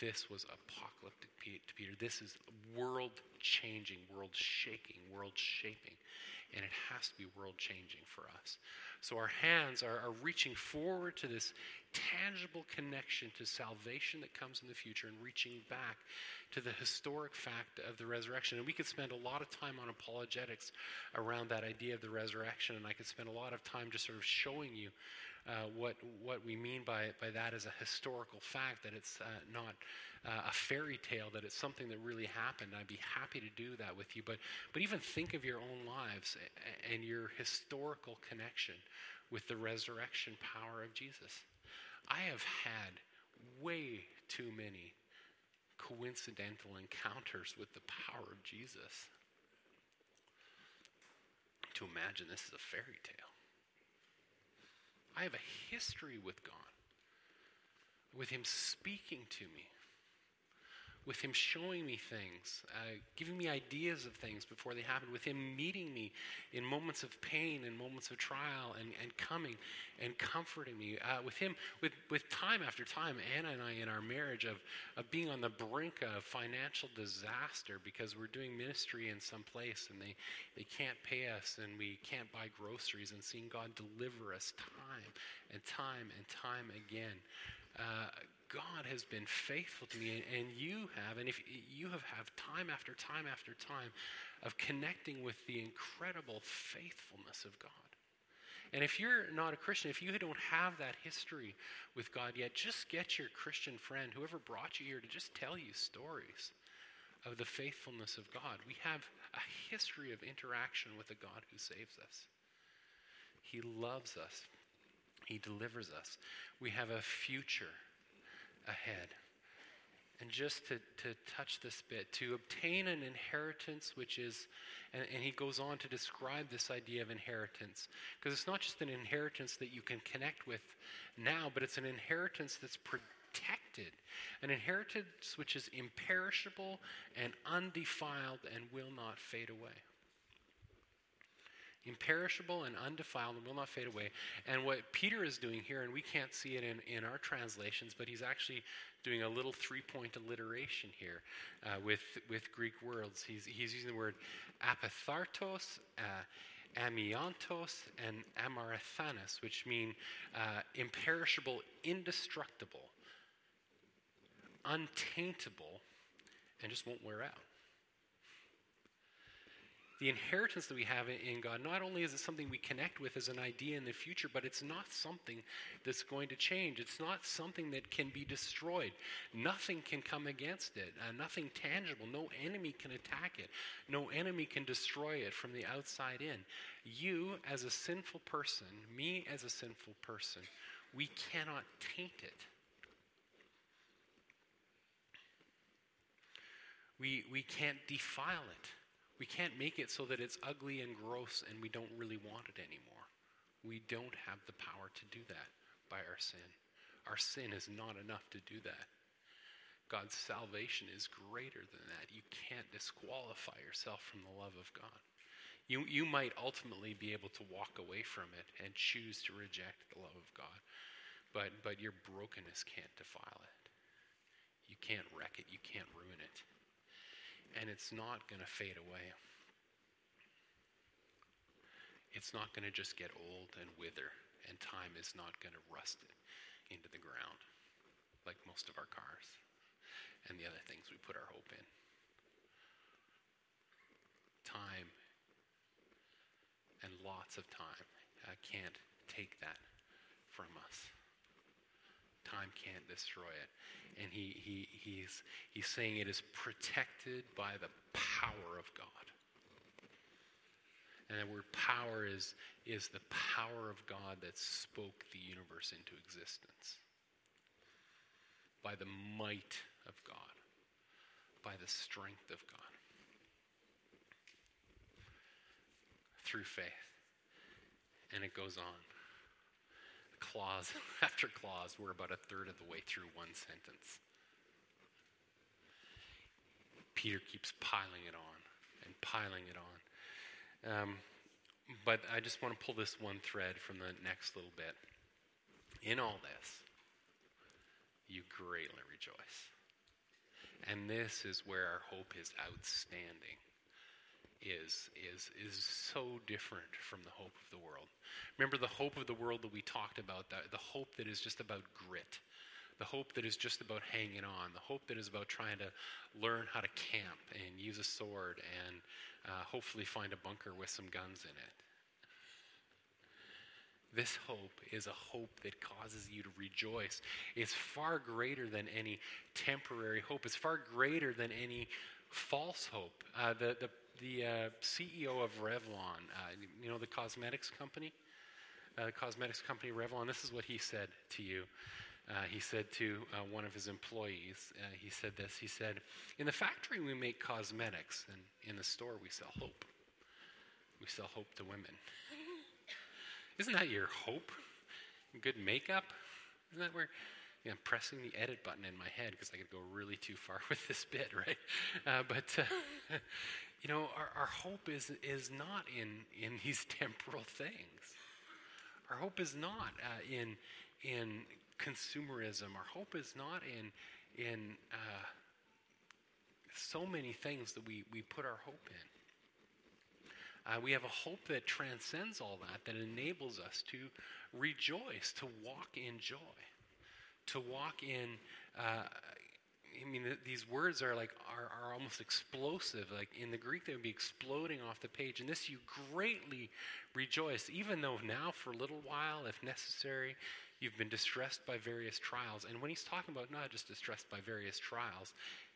This 0.00 0.30
was 0.30 0.44
apocalyptic 0.44 1.28
to 1.42 1.74
Peter. 1.74 1.92
This 1.98 2.22
is 2.22 2.34
world 2.76 3.12
changing, 3.40 3.98
world 4.14 4.30
shaking, 4.32 5.00
world 5.12 5.32
shaping. 5.34 5.94
And 6.54 6.64
it 6.64 6.70
has 6.90 7.08
to 7.08 7.18
be 7.18 7.26
world 7.36 7.58
changing 7.58 8.00
for 8.06 8.22
us. 8.40 8.56
So 9.00 9.18
our 9.18 9.30
hands 9.42 9.82
are, 9.82 10.00
are 10.00 10.14
reaching 10.22 10.54
forward 10.54 11.16
to 11.18 11.26
this 11.26 11.52
tangible 11.92 12.64
connection 12.74 13.30
to 13.38 13.44
salvation 13.44 14.20
that 14.22 14.32
comes 14.38 14.60
in 14.62 14.68
the 14.68 14.74
future 14.74 15.08
and 15.08 15.16
reaching 15.22 15.60
back 15.68 15.98
to 16.52 16.60
the 16.60 16.72
historic 16.72 17.34
fact 17.34 17.80
of 17.88 17.98
the 17.98 18.06
resurrection. 18.06 18.58
And 18.58 18.66
we 18.66 18.72
could 18.72 18.86
spend 18.86 19.12
a 19.12 19.16
lot 19.16 19.42
of 19.42 19.50
time 19.50 19.74
on 19.82 19.88
apologetics 19.88 20.72
around 21.14 21.50
that 21.50 21.64
idea 21.64 21.94
of 21.94 22.00
the 22.00 22.10
resurrection. 22.10 22.76
And 22.76 22.86
I 22.86 22.92
could 22.92 23.06
spend 23.06 23.28
a 23.28 23.32
lot 23.32 23.52
of 23.52 23.62
time 23.64 23.88
just 23.90 24.06
sort 24.06 24.18
of 24.18 24.24
showing 24.24 24.74
you 24.74 24.90
uh, 25.46 25.68
what, 25.76 25.94
what 26.22 26.44
we 26.44 26.56
mean 26.56 26.82
by, 26.84 27.08
by 27.20 27.30
that 27.30 27.54
is 27.54 27.66
a 27.66 27.72
historical 27.80 28.38
fact, 28.40 28.82
that 28.82 28.92
it's 28.94 29.18
uh, 29.20 29.24
not 29.52 29.74
uh, 30.26 30.48
a 30.48 30.52
fairy 30.52 30.98
tale, 31.08 31.28
that 31.32 31.44
it's 31.44 31.56
something 31.56 31.88
that 31.88 31.98
really 32.02 32.26
happened. 32.26 32.72
I'd 32.78 32.86
be 32.86 33.00
happy 33.14 33.40
to 33.40 33.50
do 33.56 33.76
that 33.76 33.96
with 33.96 34.16
you. 34.16 34.22
But, 34.24 34.38
but 34.72 34.82
even 34.82 34.98
think 34.98 35.34
of 35.34 35.44
your 35.44 35.58
own 35.58 35.86
lives 35.86 36.36
and 36.92 37.02
your 37.02 37.30
historical 37.38 38.18
connection 38.28 38.74
with 39.30 39.46
the 39.48 39.56
resurrection 39.56 40.34
power 40.40 40.82
of 40.82 40.94
Jesus. 40.94 41.44
I 42.08 42.20
have 42.30 42.42
had 42.64 43.00
way 43.60 44.04
too 44.28 44.50
many 44.56 44.94
coincidental 45.78 46.76
encounters 46.76 47.54
with 47.58 47.72
the 47.72 47.80
power 47.86 48.26
of 48.32 48.42
Jesus 48.42 49.08
to 51.74 51.84
imagine 51.84 52.26
this 52.28 52.42
is 52.42 52.52
a 52.54 52.58
fairy 52.58 52.98
tale. 53.04 53.37
I 55.16 55.22
have 55.22 55.34
a 55.34 55.74
history 55.74 56.18
with 56.24 56.42
God, 56.44 56.54
with 58.16 58.28
Him 58.28 58.42
speaking 58.44 59.20
to 59.30 59.44
me, 59.46 59.64
with 61.06 61.20
Him 61.20 61.32
showing 61.32 61.86
me 61.86 61.98
things, 62.10 62.62
uh, 62.74 62.96
giving 63.16 63.36
me 63.36 63.48
ideas 63.48 64.04
of 64.04 64.12
things 64.12 64.44
before 64.44 64.74
they 64.74 64.82
happen, 64.82 65.10
with 65.10 65.24
Him 65.24 65.56
meeting 65.56 65.92
me 65.94 66.12
in 66.52 66.62
moments 66.62 67.02
of 67.02 67.18
pain 67.22 67.62
and 67.66 67.76
moments 67.78 68.10
of 68.10 68.18
trial 68.18 68.76
and, 68.78 68.90
and 69.02 69.16
coming 69.16 69.56
and 70.00 70.16
comforting 70.18 70.78
me, 70.78 70.98
uh, 71.02 71.22
with 71.24 71.34
Him, 71.34 71.56
with, 71.80 71.92
with 72.10 72.28
time 72.28 72.60
after 72.64 72.84
time, 72.84 73.16
Anna 73.36 73.48
and 73.48 73.62
I 73.62 73.82
in 73.82 73.88
our 73.88 74.02
marriage, 74.02 74.44
of, 74.44 74.58
of 74.96 75.10
being 75.10 75.30
on 75.30 75.40
the 75.40 75.48
brink 75.48 76.02
of 76.02 76.22
financial 76.22 76.90
disaster 76.94 77.80
because 77.82 78.16
we're 78.16 78.26
doing 78.26 78.56
ministry 78.56 79.08
in 79.08 79.20
some 79.20 79.42
place 79.50 79.88
and 79.90 80.00
they, 80.00 80.14
they 80.56 80.66
can't 80.76 80.96
pay 81.08 81.26
us 81.28 81.56
and 81.62 81.76
we 81.78 81.98
can't 82.08 82.30
buy 82.32 82.46
groceries, 82.60 83.10
and 83.12 83.24
seeing 83.24 83.48
God 83.50 83.70
deliver 83.74 84.34
us 84.34 84.52
time 84.88 85.12
and 85.52 85.60
time 85.64 86.08
and 86.16 86.24
time 86.28 86.72
again. 86.72 87.16
Uh, 87.78 88.08
God 88.48 88.88
has 88.88 89.04
been 89.04 89.26
faithful 89.26 89.86
to 89.88 89.98
me, 89.98 90.24
and 90.32 90.48
you 90.56 90.88
have, 90.96 91.18
and 91.18 91.28
if 91.28 91.36
you 91.68 91.88
have 91.88 92.02
have 92.16 92.32
time 92.36 92.72
after 92.72 92.94
time 92.94 93.26
after 93.30 93.52
time 93.60 93.92
of 94.42 94.56
connecting 94.56 95.22
with 95.22 95.36
the 95.46 95.60
incredible 95.60 96.40
faithfulness 96.40 97.44
of 97.44 97.58
God. 97.58 97.70
And 98.72 98.84
if 98.84 99.00
you're 99.00 99.30
not 99.34 99.52
a 99.52 99.56
Christian, 99.56 99.90
if 99.90 100.02
you 100.02 100.12
don't 100.18 100.36
have 100.50 100.76
that 100.78 100.94
history 101.02 101.54
with 101.96 102.12
God 102.12 102.32
yet, 102.36 102.54
just 102.54 102.88
get 102.88 103.18
your 103.18 103.28
Christian 103.34 103.78
friend, 103.78 104.12
whoever 104.14 104.38
brought 104.38 104.78
you 104.78 104.86
here, 104.86 105.00
to 105.00 105.08
just 105.08 105.34
tell 105.34 105.56
you 105.56 105.72
stories 105.72 106.52
of 107.26 107.36
the 107.36 107.44
faithfulness 107.44 108.18
of 108.18 108.30
God. 108.32 108.60
We 108.66 108.76
have 108.84 109.00
a 109.34 109.44
history 109.70 110.12
of 110.12 110.22
interaction 110.22 110.92
with 110.96 111.10
a 111.10 111.20
God 111.20 111.44
who 111.50 111.58
saves 111.58 111.96
us. 111.98 112.24
He 113.40 113.60
loves 113.62 114.16
us. 114.16 114.42
He 115.28 115.38
delivers 115.38 115.88
us. 115.90 116.16
We 116.58 116.70
have 116.70 116.88
a 116.88 117.02
future 117.02 117.76
ahead. 118.66 119.08
And 120.20 120.30
just 120.30 120.66
to, 120.68 120.78
to 121.02 121.14
touch 121.36 121.60
this 121.62 121.82
bit, 121.88 122.10
to 122.14 122.34
obtain 122.34 122.88
an 122.88 123.02
inheritance, 123.02 123.92
which 123.94 124.18
is, 124.18 124.46
and, 124.94 125.02
and 125.14 125.22
he 125.22 125.30
goes 125.30 125.60
on 125.60 125.76
to 125.78 125.88
describe 125.88 126.50
this 126.50 126.70
idea 126.70 127.02
of 127.02 127.10
inheritance, 127.10 127.88
because 128.18 128.36
it's 128.36 128.48
not 128.48 128.60
just 128.60 128.80
an 128.80 128.88
inheritance 128.88 129.56
that 129.56 129.72
you 129.72 129.82
can 129.82 130.00
connect 130.10 130.46
with 130.46 130.62
now, 131.18 131.52
but 131.52 131.62
it's 131.62 131.76
an 131.76 131.84
inheritance 131.84 132.58
that's 132.60 132.78
protected, 132.78 133.92
an 134.42 134.50
inheritance 134.50 135.36
which 135.36 135.54
is 135.54 135.70
imperishable 135.72 136.80
and 137.22 137.34
undefiled 137.46 138.40
and 138.52 138.64
will 138.72 138.90
not 138.96 139.18
fade 139.18 139.50
away 139.50 139.76
imperishable 141.88 142.64
and 142.64 142.74
undefiled 142.84 143.36
and 143.36 143.46
will 143.46 143.54
not 143.54 143.68
fade 143.68 143.86
away. 143.86 144.10
And 144.46 144.64
what 144.64 144.78
Peter 144.92 145.24
is 145.24 145.38
doing 145.38 145.60
here, 145.66 145.82
and 145.82 145.92
we 145.92 146.02
can't 146.02 146.34
see 146.34 146.56
it 146.56 146.64
in, 146.64 146.80
in 146.94 147.04
our 147.04 147.18
translations, 147.18 147.94
but 147.96 148.08
he's 148.08 148.22
actually 148.22 148.62
doing 149.02 149.22
a 149.22 149.28
little 149.28 149.52
three 149.52 149.82
point 149.92 150.16
alliteration 150.16 150.90
here 150.98 151.22
uh, 151.64 151.80
with, 151.84 152.00
with 152.28 152.42
Greek 152.54 152.74
words. 152.86 153.24
He's, 153.26 153.44
he's 153.46 153.72
using 153.72 153.88
the 153.88 153.96
word 153.96 154.14
apathartos, 154.62 155.78
uh, 155.98 156.80
amiantos, 156.80 157.74
and 158.06 158.18
amarathanos, 158.36 159.40
which 159.42 159.64
mean 159.66 159.94
uh, 160.34 160.60
imperishable, 160.74 161.60
indestructible, 161.84 162.88
untaintable, 164.64 165.80
and 166.62 166.70
just 166.70 166.86
won't 166.86 167.04
wear 167.04 167.22
out 167.22 167.47
the 170.00 170.08
inheritance 170.08 170.66
that 170.66 170.76
we 170.76 170.84
have 170.84 171.06
in 171.08 171.40
God, 171.40 171.60
not 171.62 171.82
only 171.82 172.04
is 172.04 172.14
it 172.14 172.20
something 172.20 172.48
we 172.48 172.58
connect 172.58 173.00
with 173.00 173.16
as 173.16 173.28
an 173.28 173.38
idea 173.38 173.76
in 173.76 173.84
the 173.84 173.92
future, 173.92 174.28
but 174.32 174.44
it's 174.44 174.62
not 174.62 174.86
something 174.90 175.42
that's 175.84 176.04
going 176.04 176.28
to 176.28 176.36
change. 176.36 176.78
It's 176.78 177.00
not 177.00 177.26
something 177.26 177.70
that 177.72 177.90
can 177.90 178.10
be 178.14 178.24
destroyed. 178.24 178.92
Nothing 179.34 179.82
can 179.84 180.00
come 180.00 180.28
against 180.28 180.76
it, 180.76 180.92
uh, 181.00 181.12
nothing 181.18 181.50
tangible. 181.60 182.06
No 182.12 182.28
enemy 182.44 182.74
can 182.80 182.92
attack 182.92 183.32
it, 183.38 183.48
no 183.88 184.08
enemy 184.10 184.44
can 184.44 184.64
destroy 184.64 185.16
it 185.16 185.34
from 185.34 185.52
the 185.52 185.66
outside 185.66 186.20
in. 186.20 186.38
You, 186.84 187.32
as 187.50 187.64
a 187.64 187.70
sinful 187.70 188.20
person, 188.24 188.68
me 188.96 189.26
as 189.32 189.42
a 189.42 189.50
sinful 189.50 189.94
person, 190.02 190.42
we 190.94 191.10
cannot 191.32 191.64
taint 191.96 192.22
it. 192.22 192.32
We, 197.00 197.24
we 197.30 197.42
can't 197.42 197.78
defile 197.88 198.46
it. 198.50 198.68
We 199.18 199.26
can't 199.26 199.58
make 199.58 199.78
it 199.78 199.90
so 199.90 200.06
that 200.06 200.20
it's 200.20 200.38
ugly 200.46 200.80
and 200.80 200.94
gross 200.94 201.42
and 201.50 201.60
we 201.60 201.68
don't 201.68 201.90
really 201.98 202.18
want 202.22 202.46
it 202.46 202.62
anymore. 202.62 203.04
We 203.66 203.82
don't 203.90 204.14
have 204.30 204.38
the 204.46 204.54
power 204.54 204.94
to 204.94 205.04
do 205.10 205.26
that 205.26 205.50
by 205.90 205.98
our 206.06 206.18
sin. 206.18 206.48
Our 207.10 207.18
sin 207.18 207.50
is 207.50 207.66
not 207.66 207.98
enough 207.98 208.22
to 208.30 208.38
do 208.46 208.62
that. 208.62 208.86
God's 209.90 210.14
salvation 210.14 210.86
is 210.94 211.08
greater 211.10 211.64
than 211.72 211.84
that. 211.98 212.12
You 212.14 212.22
can't 212.30 212.70
disqualify 212.70 213.58
yourself 213.64 214.04
from 214.06 214.22
the 214.22 214.38
love 214.38 214.54
of 214.54 214.70
God. 214.76 215.02
You, 215.66 215.82
you 215.88 216.04
might 216.06 216.36
ultimately 216.38 216.94
be 216.94 217.12
able 217.12 217.32
to 217.40 217.50
walk 217.50 217.80
away 217.80 218.04
from 218.04 218.30
it 218.38 218.46
and 218.62 218.72
choose 218.76 219.24
to 219.26 219.36
reject 219.36 219.88
the 219.90 220.00
love 220.00 220.16
of 220.16 220.28
God, 220.36 220.60
but, 221.32 221.50
but 221.64 221.80
your 221.80 221.96
brokenness 222.08 222.64
can't 222.64 222.92
defile 222.96 223.40
it. 223.42 223.62
You 224.68 224.76
can't 224.80 225.08
wreck 225.12 225.40
it, 225.40 225.48
you 225.48 225.58
can't 225.64 225.88
ruin 225.96 226.20
it 226.20 226.38
and 227.56 227.70
it's 227.70 227.92
not 227.92 228.26
going 228.28 228.40
to 228.42 228.50
fade 228.50 228.76
away. 228.76 229.12
It's 232.12 232.34
not 232.34 232.52
going 232.52 232.66
to 232.66 232.74
just 232.74 232.96
get 232.96 233.14
old 233.14 233.54
and 233.60 233.70
wither, 233.78 234.10
and 234.48 234.58
time 234.60 234.92
is 234.98 235.14
not 235.16 235.38
going 235.40 235.54
to 235.54 235.64
rust 235.72 236.02
it 236.02 236.12
into 236.74 236.88
the 236.90 237.00
ground 237.00 237.40
like 238.26 238.36
most 238.44 238.68
of 238.68 238.76
our 238.76 238.90
cars 238.92 239.24
and 240.28 240.36
the 240.36 240.44
other 240.44 240.60
things 240.68 240.92
we 240.92 241.00
put 241.00 241.16
our 241.16 241.28
hope 241.32 241.48
in. 241.52 241.66
Time 244.44 244.92
and 246.84 246.92
lots 247.04 247.36
of 247.36 247.48
time 247.48 247.88
uh, 248.28 248.36
can't 248.44 248.76
take 249.08 249.38
that 249.40 249.60
from 250.30 250.52
us. 250.64 250.97
Time 252.28 252.52
can't 252.54 252.86
destroy 252.88 253.32
it 253.32 253.50
and 254.02 254.12
he, 254.12 254.34
he, 254.36 254.68
he's, 254.70 255.22
he's 255.52 255.66
saying 255.66 255.98
it 255.98 256.08
is 256.08 256.22
protected 256.32 257.24
by 257.36 257.52
the 257.60 257.68
power 257.92 258.58
of 258.58 258.72
God. 258.76 258.86
And 261.10 261.18
that 261.18 261.28
word 261.28 261.44
power 261.52 262.06
is, 262.06 262.34
is 262.66 262.88
the 262.88 263.00
power 263.08 263.70
of 263.70 263.84
God 263.86 264.20
that 264.20 264.36
spoke 264.36 265.04
the 265.12 265.18
universe 265.18 265.72
into 265.72 265.92
existence. 266.04 266.78
By 268.62 268.74
the 268.74 268.86
might 269.16 269.56
of 269.86 269.94
God, 270.04 270.36
by 271.42 271.52
the 271.60 271.68
strength 271.68 272.30
of 272.30 272.38
God. 272.46 272.72
Through 276.24 276.44
faith. 276.44 276.64
And 278.14 278.22
it 278.22 278.34
goes 278.34 278.58
on 278.58 278.78
clause 280.20 280.72
after 281.02 281.28
clause. 281.28 281.76
We're 281.78 281.90
about 281.90 282.10
a 282.10 282.16
third 282.16 282.48
of 282.48 282.58
the 282.58 282.68
way 282.70 282.82
through 282.86 283.08
one 283.14 283.32
sentence. 283.32 283.98
Peter 286.94 287.20
keeps 287.30 287.52
piling 287.60 288.02
it 288.08 288.14
on 288.14 288.38
and 288.84 288.94
piling 289.00 289.44
it 289.48 289.56
on. 289.56 289.76
Um, 290.66 290.98
but 291.84 292.00
I 292.12 292.20
just 292.20 292.42
want 292.42 292.58
to 292.58 292.64
pull 292.64 292.74
this 292.74 292.96
one 293.00 293.20
thread 293.22 293.56
from 293.56 293.78
the 293.78 293.94
next 294.02 294.34
little 294.34 294.50
bit. 294.56 294.74
In 295.82 296.00
all 296.00 296.18
this, 296.22 296.48
you 298.08 298.22
greatly 298.34 298.82
rejoice. 298.90 299.38
And 300.66 300.90
this 300.90 301.24
is 301.24 301.42
where 301.46 301.66
our 301.66 301.80
hope 301.90 302.14
is 302.20 302.32
outstanding 302.42 303.38
is 304.40 304.90
is 304.94 305.30
is 305.46 305.54
so 305.92 306.20
different 306.26 306.70
from 306.88 307.00
the 307.04 307.10
hope 307.10 307.34
of 307.34 307.50
the 307.50 307.58
world. 307.58 307.88
Remember 308.38 308.56
the 308.56 308.66
hope 308.66 308.96
of 308.96 309.06
the 309.06 309.14
world 309.14 309.42
that 309.42 309.52
we 309.52 309.62
talked 309.62 309.98
about, 309.98 310.30
the, 310.30 310.36
the 310.50 310.56
hope 310.56 310.96
that 310.96 311.06
is 311.06 311.20
just 311.20 311.40
about 311.40 311.62
grit, 311.74 312.18
the 312.78 312.84
hope 312.84 313.12
that 313.14 313.24
is 313.24 313.36
just 313.36 313.60
about 313.60 313.82
hanging 313.90 314.24
on, 314.24 314.52
the 314.54 314.60
hope 314.60 314.86
that 314.88 314.98
is 314.98 315.08
about 315.08 315.28
trying 315.28 315.58
to 315.58 315.70
learn 316.20 316.46
how 316.52 316.60
to 316.60 316.68
camp 316.76 317.18
and 317.32 317.58
use 317.60 317.78
a 317.78 317.84
sword 317.84 318.40
and 318.66 318.76
uh, 319.26 319.42
hopefully 319.44 319.84
find 319.84 320.12
a 320.12 320.16
bunker 320.16 320.52
with 320.58 320.70
some 320.70 320.86
guns 320.90 321.24
in 321.24 321.30
it. 321.30 321.54
This 323.94 324.18
hope 324.26 324.60
is 324.70 324.86
a 324.86 324.92
hope 324.92 325.40
that 325.42 325.54
causes 325.60 326.08
you 326.12 326.22
to 326.22 326.28
rejoice. 326.38 327.00
It's 327.34 327.54
far 327.54 327.98
greater 327.98 328.46
than 328.46 328.66
any 328.78 329.00
temporary 329.34 330.02
hope. 330.06 330.26
It's 330.26 330.36
far 330.36 330.60
greater 330.74 331.12
than 331.12 331.30
any 331.32 331.68
false 332.10 332.68
hope. 332.70 333.02
Uh, 333.18 333.32
the 333.32 333.56
the, 333.58 333.70
the 334.00 334.24
uh, 334.24 334.48
CEO 334.62 335.22
of 335.22 335.30
Revlon, 335.40 336.02
uh, 336.14 336.32
you 336.62 336.70
know, 336.70 336.78
the 336.78 336.86
cosmetics 336.86 337.50
company, 337.50 337.92
uh, 338.78 338.86
the 338.86 338.92
cosmetics 338.92 339.40
company 339.40 339.72
Revlon, 339.72 340.06
this 340.06 340.24
is 340.24 340.32
what 340.32 340.44
he 340.44 340.58
said 340.58 340.88
to 341.10 341.22
you. 341.22 341.44
Uh, 342.08 342.14
he 342.30 342.40
said 342.40 342.64
to 342.72 343.02
uh, 343.12 343.18
one 343.30 343.44
of 343.44 343.52
his 343.52 343.68
employees, 343.68 344.52
he 344.78 344.88
said 344.88 345.12
this. 345.16 345.36
He 345.38 345.46
said, 345.46 345.80
In 346.18 346.26
the 346.26 346.32
factory, 346.32 346.80
we 346.80 346.94
make 346.94 347.20
cosmetics, 347.20 348.06
and 348.10 348.22
in 348.48 348.56
the 348.56 348.64
store, 348.64 348.94
we 349.02 349.10
sell 349.10 349.28
hope. 349.38 349.64
We 350.80 350.86
sell 350.86 351.08
hope 351.14 351.34
to 351.36 351.44
women. 351.44 351.72
Isn't 353.38 353.52
that 353.52 353.68
your 353.68 353.88
hope? 354.06 354.30
Good 355.20 355.36
makeup? 355.36 355.84
Isn't 356.52 356.60
that 356.64 356.74
where 356.74 356.88
know, 357.48 357.52
I'm 357.52 357.58
pressing 357.64 357.98
the 358.02 358.12
edit 358.20 358.44
button 358.44 358.64
in 358.64 358.76
my 358.78 358.88
head 358.94 359.12
because 359.12 359.30
I 359.32 359.36
could 359.36 359.50
go 359.50 359.58
really 359.72 359.96
too 359.96 360.14
far 360.14 360.40
with 360.48 360.66
this 360.68 360.86
bit, 360.90 361.10
right? 361.14 361.38
Uh, 361.86 362.02
but 362.06 362.24
uh, 362.38 362.96
you 363.62 363.68
know, 363.68 363.88
our, 363.96 364.10
our 364.20 364.26
hope 364.26 364.68
is 364.68 364.90
is 365.02 365.30
not 365.30 365.64
in 365.80 365.88
in 366.20 366.38
these 366.44 366.64
temporal 366.68 367.24
things. 367.26 367.94
Our 368.90 368.96
hope 368.96 369.20
is 369.20 369.34
not 369.34 369.72
uh, 369.82 370.00
in 370.10 370.36
in 370.82 371.22
consumerism. 371.58 372.54
Our 372.56 372.66
hope 372.72 372.94
is 372.94 373.14
not 373.16 373.42
in 373.42 373.70
in 374.24 374.54
uh, 374.72 375.06
so 376.54 376.86
many 376.86 377.12
things 377.12 377.52
that 377.52 377.66
we 377.66 377.84
we 377.92 378.02
put 378.02 378.24
our 378.24 378.38
hope 378.44 378.68
in. 378.70 378.88
Uh, 380.46 380.60
we 380.62 380.72
have 380.72 380.84
a 380.84 380.88
hope 380.88 381.20
that 381.28 381.46
transcends 381.46 382.22
all 382.22 382.38
that, 382.40 382.64
that 382.64 382.80
enables 382.80 383.38
us 383.38 383.62
to 383.70 383.76
rejoice, 384.32 385.12
to 385.18 385.26
walk 385.44 385.68
in 385.76 385.98
joy, 385.98 386.16
to 387.26 387.40
walk 387.40 387.82
in. 387.82 388.16
Uh, 388.58 388.84
I 389.84 389.90
mean, 389.90 390.02
these 390.24 390.48
words 390.48 390.82
are 390.82 390.94
like 390.94 391.10
are, 391.28 391.50
are 391.62 391.74
almost 391.74 392.00
explosive. 392.00 392.86
Like 392.96 393.10
in 393.20 393.30
the 393.30 393.36
Greek, 393.36 393.66
they 393.66 393.74
would 393.74 393.82
be 393.82 393.90
exploding 393.90 394.58
off 394.68 394.80
the 394.80 394.88
page. 394.88 395.20
And 395.20 395.28
this, 395.28 395.48
you 395.48 395.58
greatly 395.92 396.50
rejoice, 396.94 397.50
even 397.52 397.80
though 397.80 397.98
now, 398.04 398.32
for 398.32 398.50
a 398.50 398.56
little 398.56 398.80
while, 398.84 399.26
if 399.26 399.42
necessary, 399.42 400.16
you've 400.60 400.76
been 400.76 400.88
distressed 400.88 401.40
by 401.46 401.56
various 401.58 401.98
trials. 401.98 402.46
And 402.48 402.60
when 402.60 402.70
he's 402.70 402.84
talking 402.84 403.14
about 403.14 403.30
not 403.30 403.50
just 403.50 403.68
distressed 403.68 404.10
by 404.10 404.18
various 404.24 404.58
trials, 404.58 405.12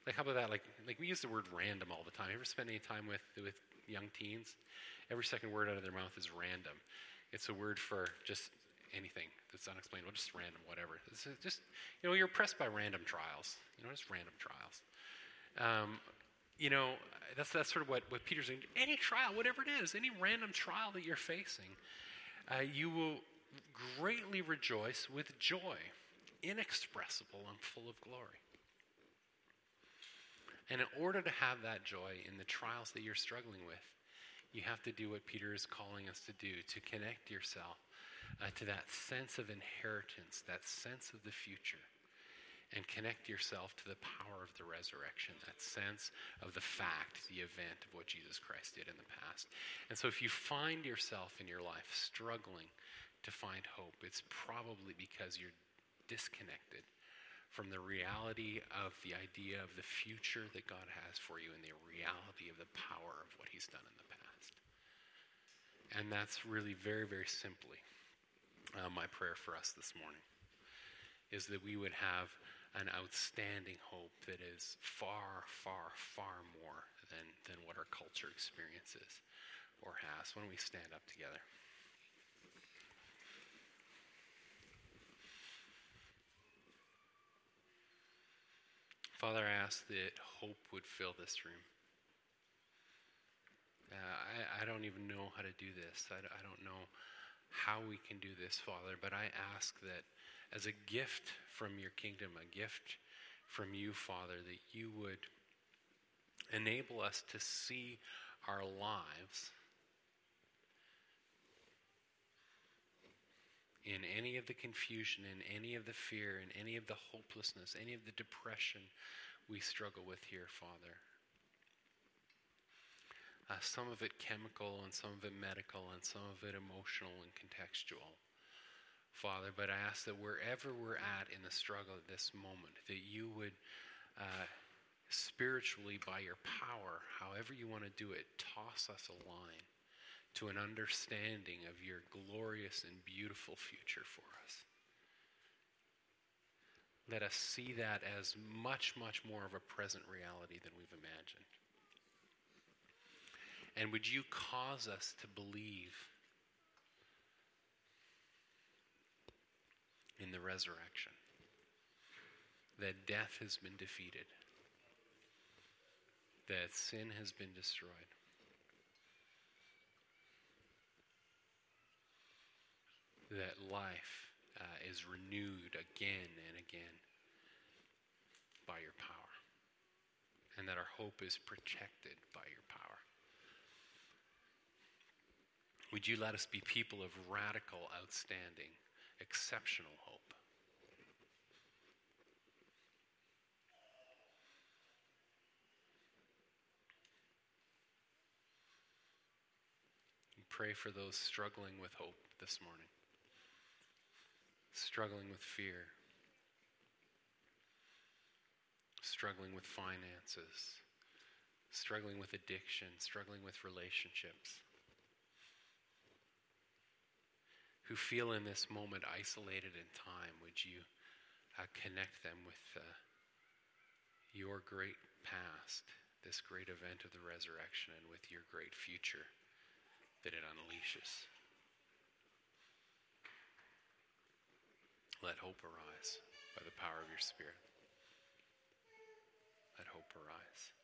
like 0.07 0.17
how 0.17 0.23
about 0.23 0.35
that? 0.35 0.51
Like, 0.51 0.63
like 0.87 0.99
we 0.99 1.07
use 1.07 1.21
the 1.21 1.29
word 1.29 1.45
random 1.57 1.89
all 1.91 2.03
the 2.05 2.11
time. 2.11 2.29
You 2.29 2.37
ever 2.37 2.45
spend 2.45 2.69
any 2.69 2.79
time 2.79 3.07
with 3.07 3.23
with 3.43 3.55
young 3.87 4.09
teens, 4.19 4.55
every 5.11 5.25
second 5.25 5.53
word 5.53 5.69
out 5.69 5.77
of 5.77 5.83
their 5.83 5.93
mouth 5.93 6.17
is 6.17 6.31
random. 6.33 6.75
It's 7.33 7.49
a 7.49 7.55
word 7.55 7.79
for 7.79 8.09
just 8.25 8.51
anything 8.95 9.29
that's 9.51 9.69
unexplainable, 9.69 10.13
just 10.13 10.35
random, 10.35 10.61
whatever. 10.67 11.01
It's 11.11 11.27
just, 11.43 11.61
you 12.03 12.09
know, 12.09 12.15
you're 12.15 12.29
pressed 12.29 12.59
by 12.59 12.67
random 12.67 13.03
trials. 13.05 13.57
You 13.79 13.85
know, 13.85 13.91
just 13.91 14.11
random 14.11 14.35
trials. 14.39 14.83
Um, 15.59 15.99
you 16.59 16.71
know, 16.71 16.93
that's, 17.37 17.51
that's 17.51 17.73
sort 17.73 17.83
of 17.83 17.89
what, 17.89 18.03
what 18.09 18.25
Peter's 18.25 18.47
saying. 18.47 18.61
Any 18.77 18.97
trial, 18.97 19.35
whatever 19.35 19.63
it 19.63 19.83
is, 19.83 19.95
any 19.95 20.11
random 20.21 20.51
trial 20.53 20.91
that 20.95 21.03
you're 21.03 21.17
facing, 21.17 21.77
uh, 22.51 22.63
you 22.63 22.91
will 22.91 23.17
greatly 23.99 24.43
rejoice 24.43 25.09
with 25.13 25.39
joy, 25.39 25.77
inexpressible 26.43 27.41
and 27.49 27.59
full 27.61 27.89
of 27.89 28.01
glory. 28.01 28.41
And 30.71 30.81
in 30.81 30.87
order 31.03 31.21
to 31.21 31.31
have 31.31 31.59
that 31.63 31.85
joy 31.85 32.23
in 32.27 32.39
the 32.39 32.45
trials 32.45 32.93
that 32.93 33.03
you're 33.03 33.15
struggling 33.15 33.67
with, 33.67 33.83
you 34.53 34.63
have 34.65 34.83
to 34.85 34.93
do 34.93 35.11
what 35.11 35.27
Peter 35.27 35.53
is 35.55 35.67
calling 35.67 36.09
us 36.09 36.21
to 36.27 36.33
do 36.41 36.53
to 36.69 36.81
connect 36.81 37.31
yourself 37.31 37.77
uh, 38.41 38.49
to 38.57 38.65
that 38.65 38.89
sense 38.89 39.37
of 39.37 39.51
inheritance, 39.51 40.43
that 40.47 40.65
sense 40.65 41.13
of 41.13 41.21
the 41.25 41.35
future, 41.35 41.83
and 42.73 42.89
connect 42.89 43.29
yourself 43.29 43.77
to 43.77 43.85
the 43.85 44.01
power 44.01 44.41
of 44.41 44.53
the 44.57 44.65
resurrection, 44.65 45.37
that 45.45 45.61
sense 45.61 46.09
of 46.41 46.57
the 46.57 46.65
fact, 46.65 47.21
the 47.29 47.45
event 47.45 47.85
of 47.85 47.93
what 47.93 48.09
Jesus 48.09 48.41
Christ 48.41 48.73
did 48.81 48.89
in 48.89 48.97
the 48.97 49.13
past. 49.21 49.45
And 49.93 49.97
so 49.99 50.09
if 50.09 50.25
you 50.25 50.33
find 50.33 50.89
yourself 50.89 51.37
in 51.37 51.45
your 51.45 51.61
life 51.61 51.93
struggling 51.93 52.73
to 53.29 53.31
find 53.31 53.61
hope, 53.69 54.01
it's 54.01 54.25
probably 54.33 54.97
because 54.97 55.37
you're 55.37 55.55
disconnected 56.09 56.81
from 57.53 57.69
the 57.69 57.81
reality 57.81 58.65
of 58.73 58.97
the 59.05 59.13
idea 59.13 59.61
of 59.61 59.69
the 59.77 59.85
future 59.85 60.49
that 60.57 60.65
God 60.65 60.89
has 61.05 61.21
for 61.21 61.37
you 61.37 61.53
and 61.53 61.61
the 61.61 61.77
reality 61.85 62.49
of 62.49 62.57
the 62.57 62.73
power 62.73 63.21
of 63.21 63.31
what 63.37 63.53
He's 63.53 63.69
done 63.69 63.85
in 63.85 63.97
the 64.01 64.09
past. 64.09 64.57
And 66.01 66.09
that's 66.09 66.49
really 66.49 66.73
very, 66.73 67.05
very 67.05 67.29
simply 67.29 67.85
uh, 68.77 68.89
my 68.95 69.07
prayer 69.13 69.37
for 69.37 69.57
us 69.57 69.73
this 69.77 69.93
morning 69.99 70.23
is 71.33 71.47
that 71.49 71.65
we 71.65 71.77
would 71.77 71.97
have 71.97 72.29
an 72.77 72.89
outstanding 72.97 73.77
hope 73.85 74.13
that 74.25 74.41
is 74.41 74.77
far, 74.81 75.45
far, 75.65 75.93
far 76.17 76.41
more 76.57 76.89
than, 77.13 77.25
than 77.45 77.61
what 77.69 77.77
our 77.77 77.89
culture 77.93 78.29
experiences 78.33 79.21
or 79.85 79.93
has. 80.01 80.33
when 80.37 80.49
we 80.49 80.57
stand 80.57 80.89
up 80.97 81.05
together? 81.05 81.41
Father, 89.21 89.45
I 89.45 89.55
ask 89.55 89.87
that 89.87 90.19
hope 90.19 90.59
would 90.73 90.83
fill 90.83 91.15
this 91.15 91.45
room. 91.45 91.63
Uh, 93.93 94.17
I, 94.59 94.63
I, 94.63 94.65
don't 94.65 94.89
even 94.89 95.07
know 95.07 95.31
how 95.37 95.45
to 95.45 95.53
do 95.61 95.71
this. 95.77 96.09
I, 96.11 96.19
I 96.25 96.41
don't 96.41 96.65
know 96.65 96.89
how 97.53 97.79
we 97.89 97.99
can 98.09 98.19
do 98.19 98.29
this, 98.43 98.57
Father, 98.57 98.97
but 99.01 99.13
I 99.13 99.31
ask 99.55 99.79
that 99.81 100.03
as 100.53 100.67
a 100.67 100.73
gift 100.91 101.23
from 101.55 101.79
your 101.79 101.91
kingdom, 101.97 102.33
a 102.37 102.57
gift 102.57 102.97
from 103.47 103.75
you, 103.75 103.93
Father, 103.93 104.41
that 104.45 104.77
you 104.77 104.91
would 104.99 105.19
enable 106.53 107.01
us 107.01 107.23
to 107.33 107.39
see 107.41 107.99
our 108.49 108.63
lives 108.65 109.51
in 113.85 114.01
any 114.17 114.37
of 114.37 114.47
the 114.47 114.55
confusion, 114.55 115.25
in 115.25 115.43
any 115.55 115.75
of 115.75 115.85
the 115.85 115.93
fear, 115.93 116.41
in 116.41 116.61
any 116.61 116.77
of 116.77 116.87
the 116.87 116.97
hopelessness, 117.13 117.75
any 117.81 117.95
of 117.95 118.05
the 118.05 118.13
depression 118.13 118.81
we 119.49 119.61
struggle 119.61 120.05
with 120.07 120.21
here, 120.31 120.47
Father. 120.61 120.97
Uh, 123.53 123.61
some 123.61 123.93
of 123.93 124.01
it 124.01 124.17
chemical, 124.17 124.81
and 124.81 124.93
some 124.97 125.13
of 125.13 125.21
it 125.29 125.37
medical, 125.37 125.93
and 125.93 126.01
some 126.01 126.25
of 126.33 126.41
it 126.41 126.57
emotional 126.57 127.13
and 127.21 127.29
contextual. 127.37 128.17
Father, 129.13 129.53
but 129.53 129.69
I 129.69 129.77
ask 129.77 130.09
that 130.09 130.17
wherever 130.17 130.73
we're 130.73 130.97
at 130.97 131.29
in 131.29 131.45
the 131.45 131.53
struggle 131.53 131.93
at 131.93 132.09
this 132.09 132.33
moment, 132.33 132.73
that 132.89 133.05
you 133.05 133.29
would 133.37 133.53
uh, 134.17 134.49
spiritually, 135.13 136.01
by 136.01 136.25
your 136.25 136.41
power, 136.41 137.05
however 137.21 137.53
you 137.53 137.69
want 137.69 137.85
to 137.85 137.93
do 138.01 138.17
it, 138.17 138.25
toss 138.41 138.89
us 138.89 139.13
a 139.13 139.19
line 139.29 139.69
to 140.41 140.49
an 140.49 140.57
understanding 140.57 141.69
of 141.69 141.77
your 141.85 142.09
glorious 142.09 142.89
and 142.89 143.05
beautiful 143.05 143.53
future 143.61 144.09
for 144.17 144.25
us. 144.49 144.65
Let 147.05 147.21
us 147.21 147.37
see 147.37 147.77
that 147.77 148.01
as 148.01 148.33
much, 148.49 148.97
much 148.97 149.21
more 149.29 149.45
of 149.45 149.53
a 149.53 149.61
present 149.61 150.09
reality 150.09 150.57
than 150.57 150.73
we've 150.73 150.97
imagined. 150.97 151.53
And 153.77 153.91
would 153.93 154.07
you 154.11 154.23
cause 154.31 154.87
us 154.87 155.15
to 155.21 155.27
believe 155.29 155.95
in 160.21 160.31
the 160.31 160.41
resurrection? 160.41 161.13
That 162.79 163.07
death 163.07 163.37
has 163.41 163.59
been 163.63 163.77
defeated, 163.77 164.27
that 166.49 166.75
sin 166.75 167.11
has 167.19 167.33
been 167.33 167.53
destroyed 167.55 168.13
that 173.33 173.57
life 173.73 174.29
uh, 174.61 174.79
is 174.85 175.09
renewed 175.09 175.73
again 175.73 176.29
and 176.49 176.57
again 176.61 176.97
by 178.69 178.77
your 178.85 178.93
power, 179.01 179.33
and 180.59 180.69
that 180.69 180.77
our 180.77 180.91
hope 181.01 181.25
is 181.25 181.41
protected 181.49 182.17
by 182.37 182.45
your 182.53 182.65
power. 182.69 183.01
Would 185.93 186.09
you 186.09 186.17
let 186.17 186.35
us 186.35 186.47
be 186.47 186.63
people 186.65 187.03
of 187.03 187.11
radical, 187.29 187.81
outstanding, 188.01 188.73
exceptional 189.21 189.93
hope? 189.99 190.21
pray 200.49 200.75
for 200.75 200.91
those 200.91 201.17
struggling 201.17 201.81
with 201.81 201.91
hope 201.95 202.15
this 202.39 202.59
morning 202.63 202.87
struggling 204.73 205.29
with 205.31 205.41
fear, 205.41 205.87
struggling 209.03 209.55
with 209.55 209.65
finances, 209.65 210.81
struggling 211.71 212.19
with 212.19 212.33
addiction, 212.33 212.89
struggling 212.99 213.41
with 213.45 213.65
relationships. 213.65 214.61
Who 217.89 217.97
feel 217.97 218.33
in 218.33 218.45
this 218.45 218.67
moment 218.71 219.03
isolated 219.07 219.75
in 219.75 219.89
time, 219.93 220.35
would 220.41 220.59
you 220.63 220.83
uh, 221.59 221.67
connect 221.75 222.23
them 222.23 222.47
with 222.47 222.63
uh, 222.79 222.95
your 224.33 224.63
great 224.65 224.99
past, 225.27 225.85
this 226.23 226.41
great 226.41 226.71
event 226.71 227.03
of 227.05 227.13
the 227.13 227.23
resurrection, 227.23 227.93
and 227.99 228.07
with 228.07 228.23
your 228.31 228.47
great 228.51 228.75
future 228.75 229.27
that 230.23 230.35
it 230.35 230.47
unleashes? 230.47 231.27
Let 235.23 235.39
hope 235.39 235.63
arise 235.63 236.19
by 236.59 236.67
the 236.67 236.75
power 236.83 236.99
of 236.99 237.11
your 237.11 237.23
Spirit. 237.23 237.59
Let 239.79 239.87
hope 239.87 240.11
arise. 240.19 240.82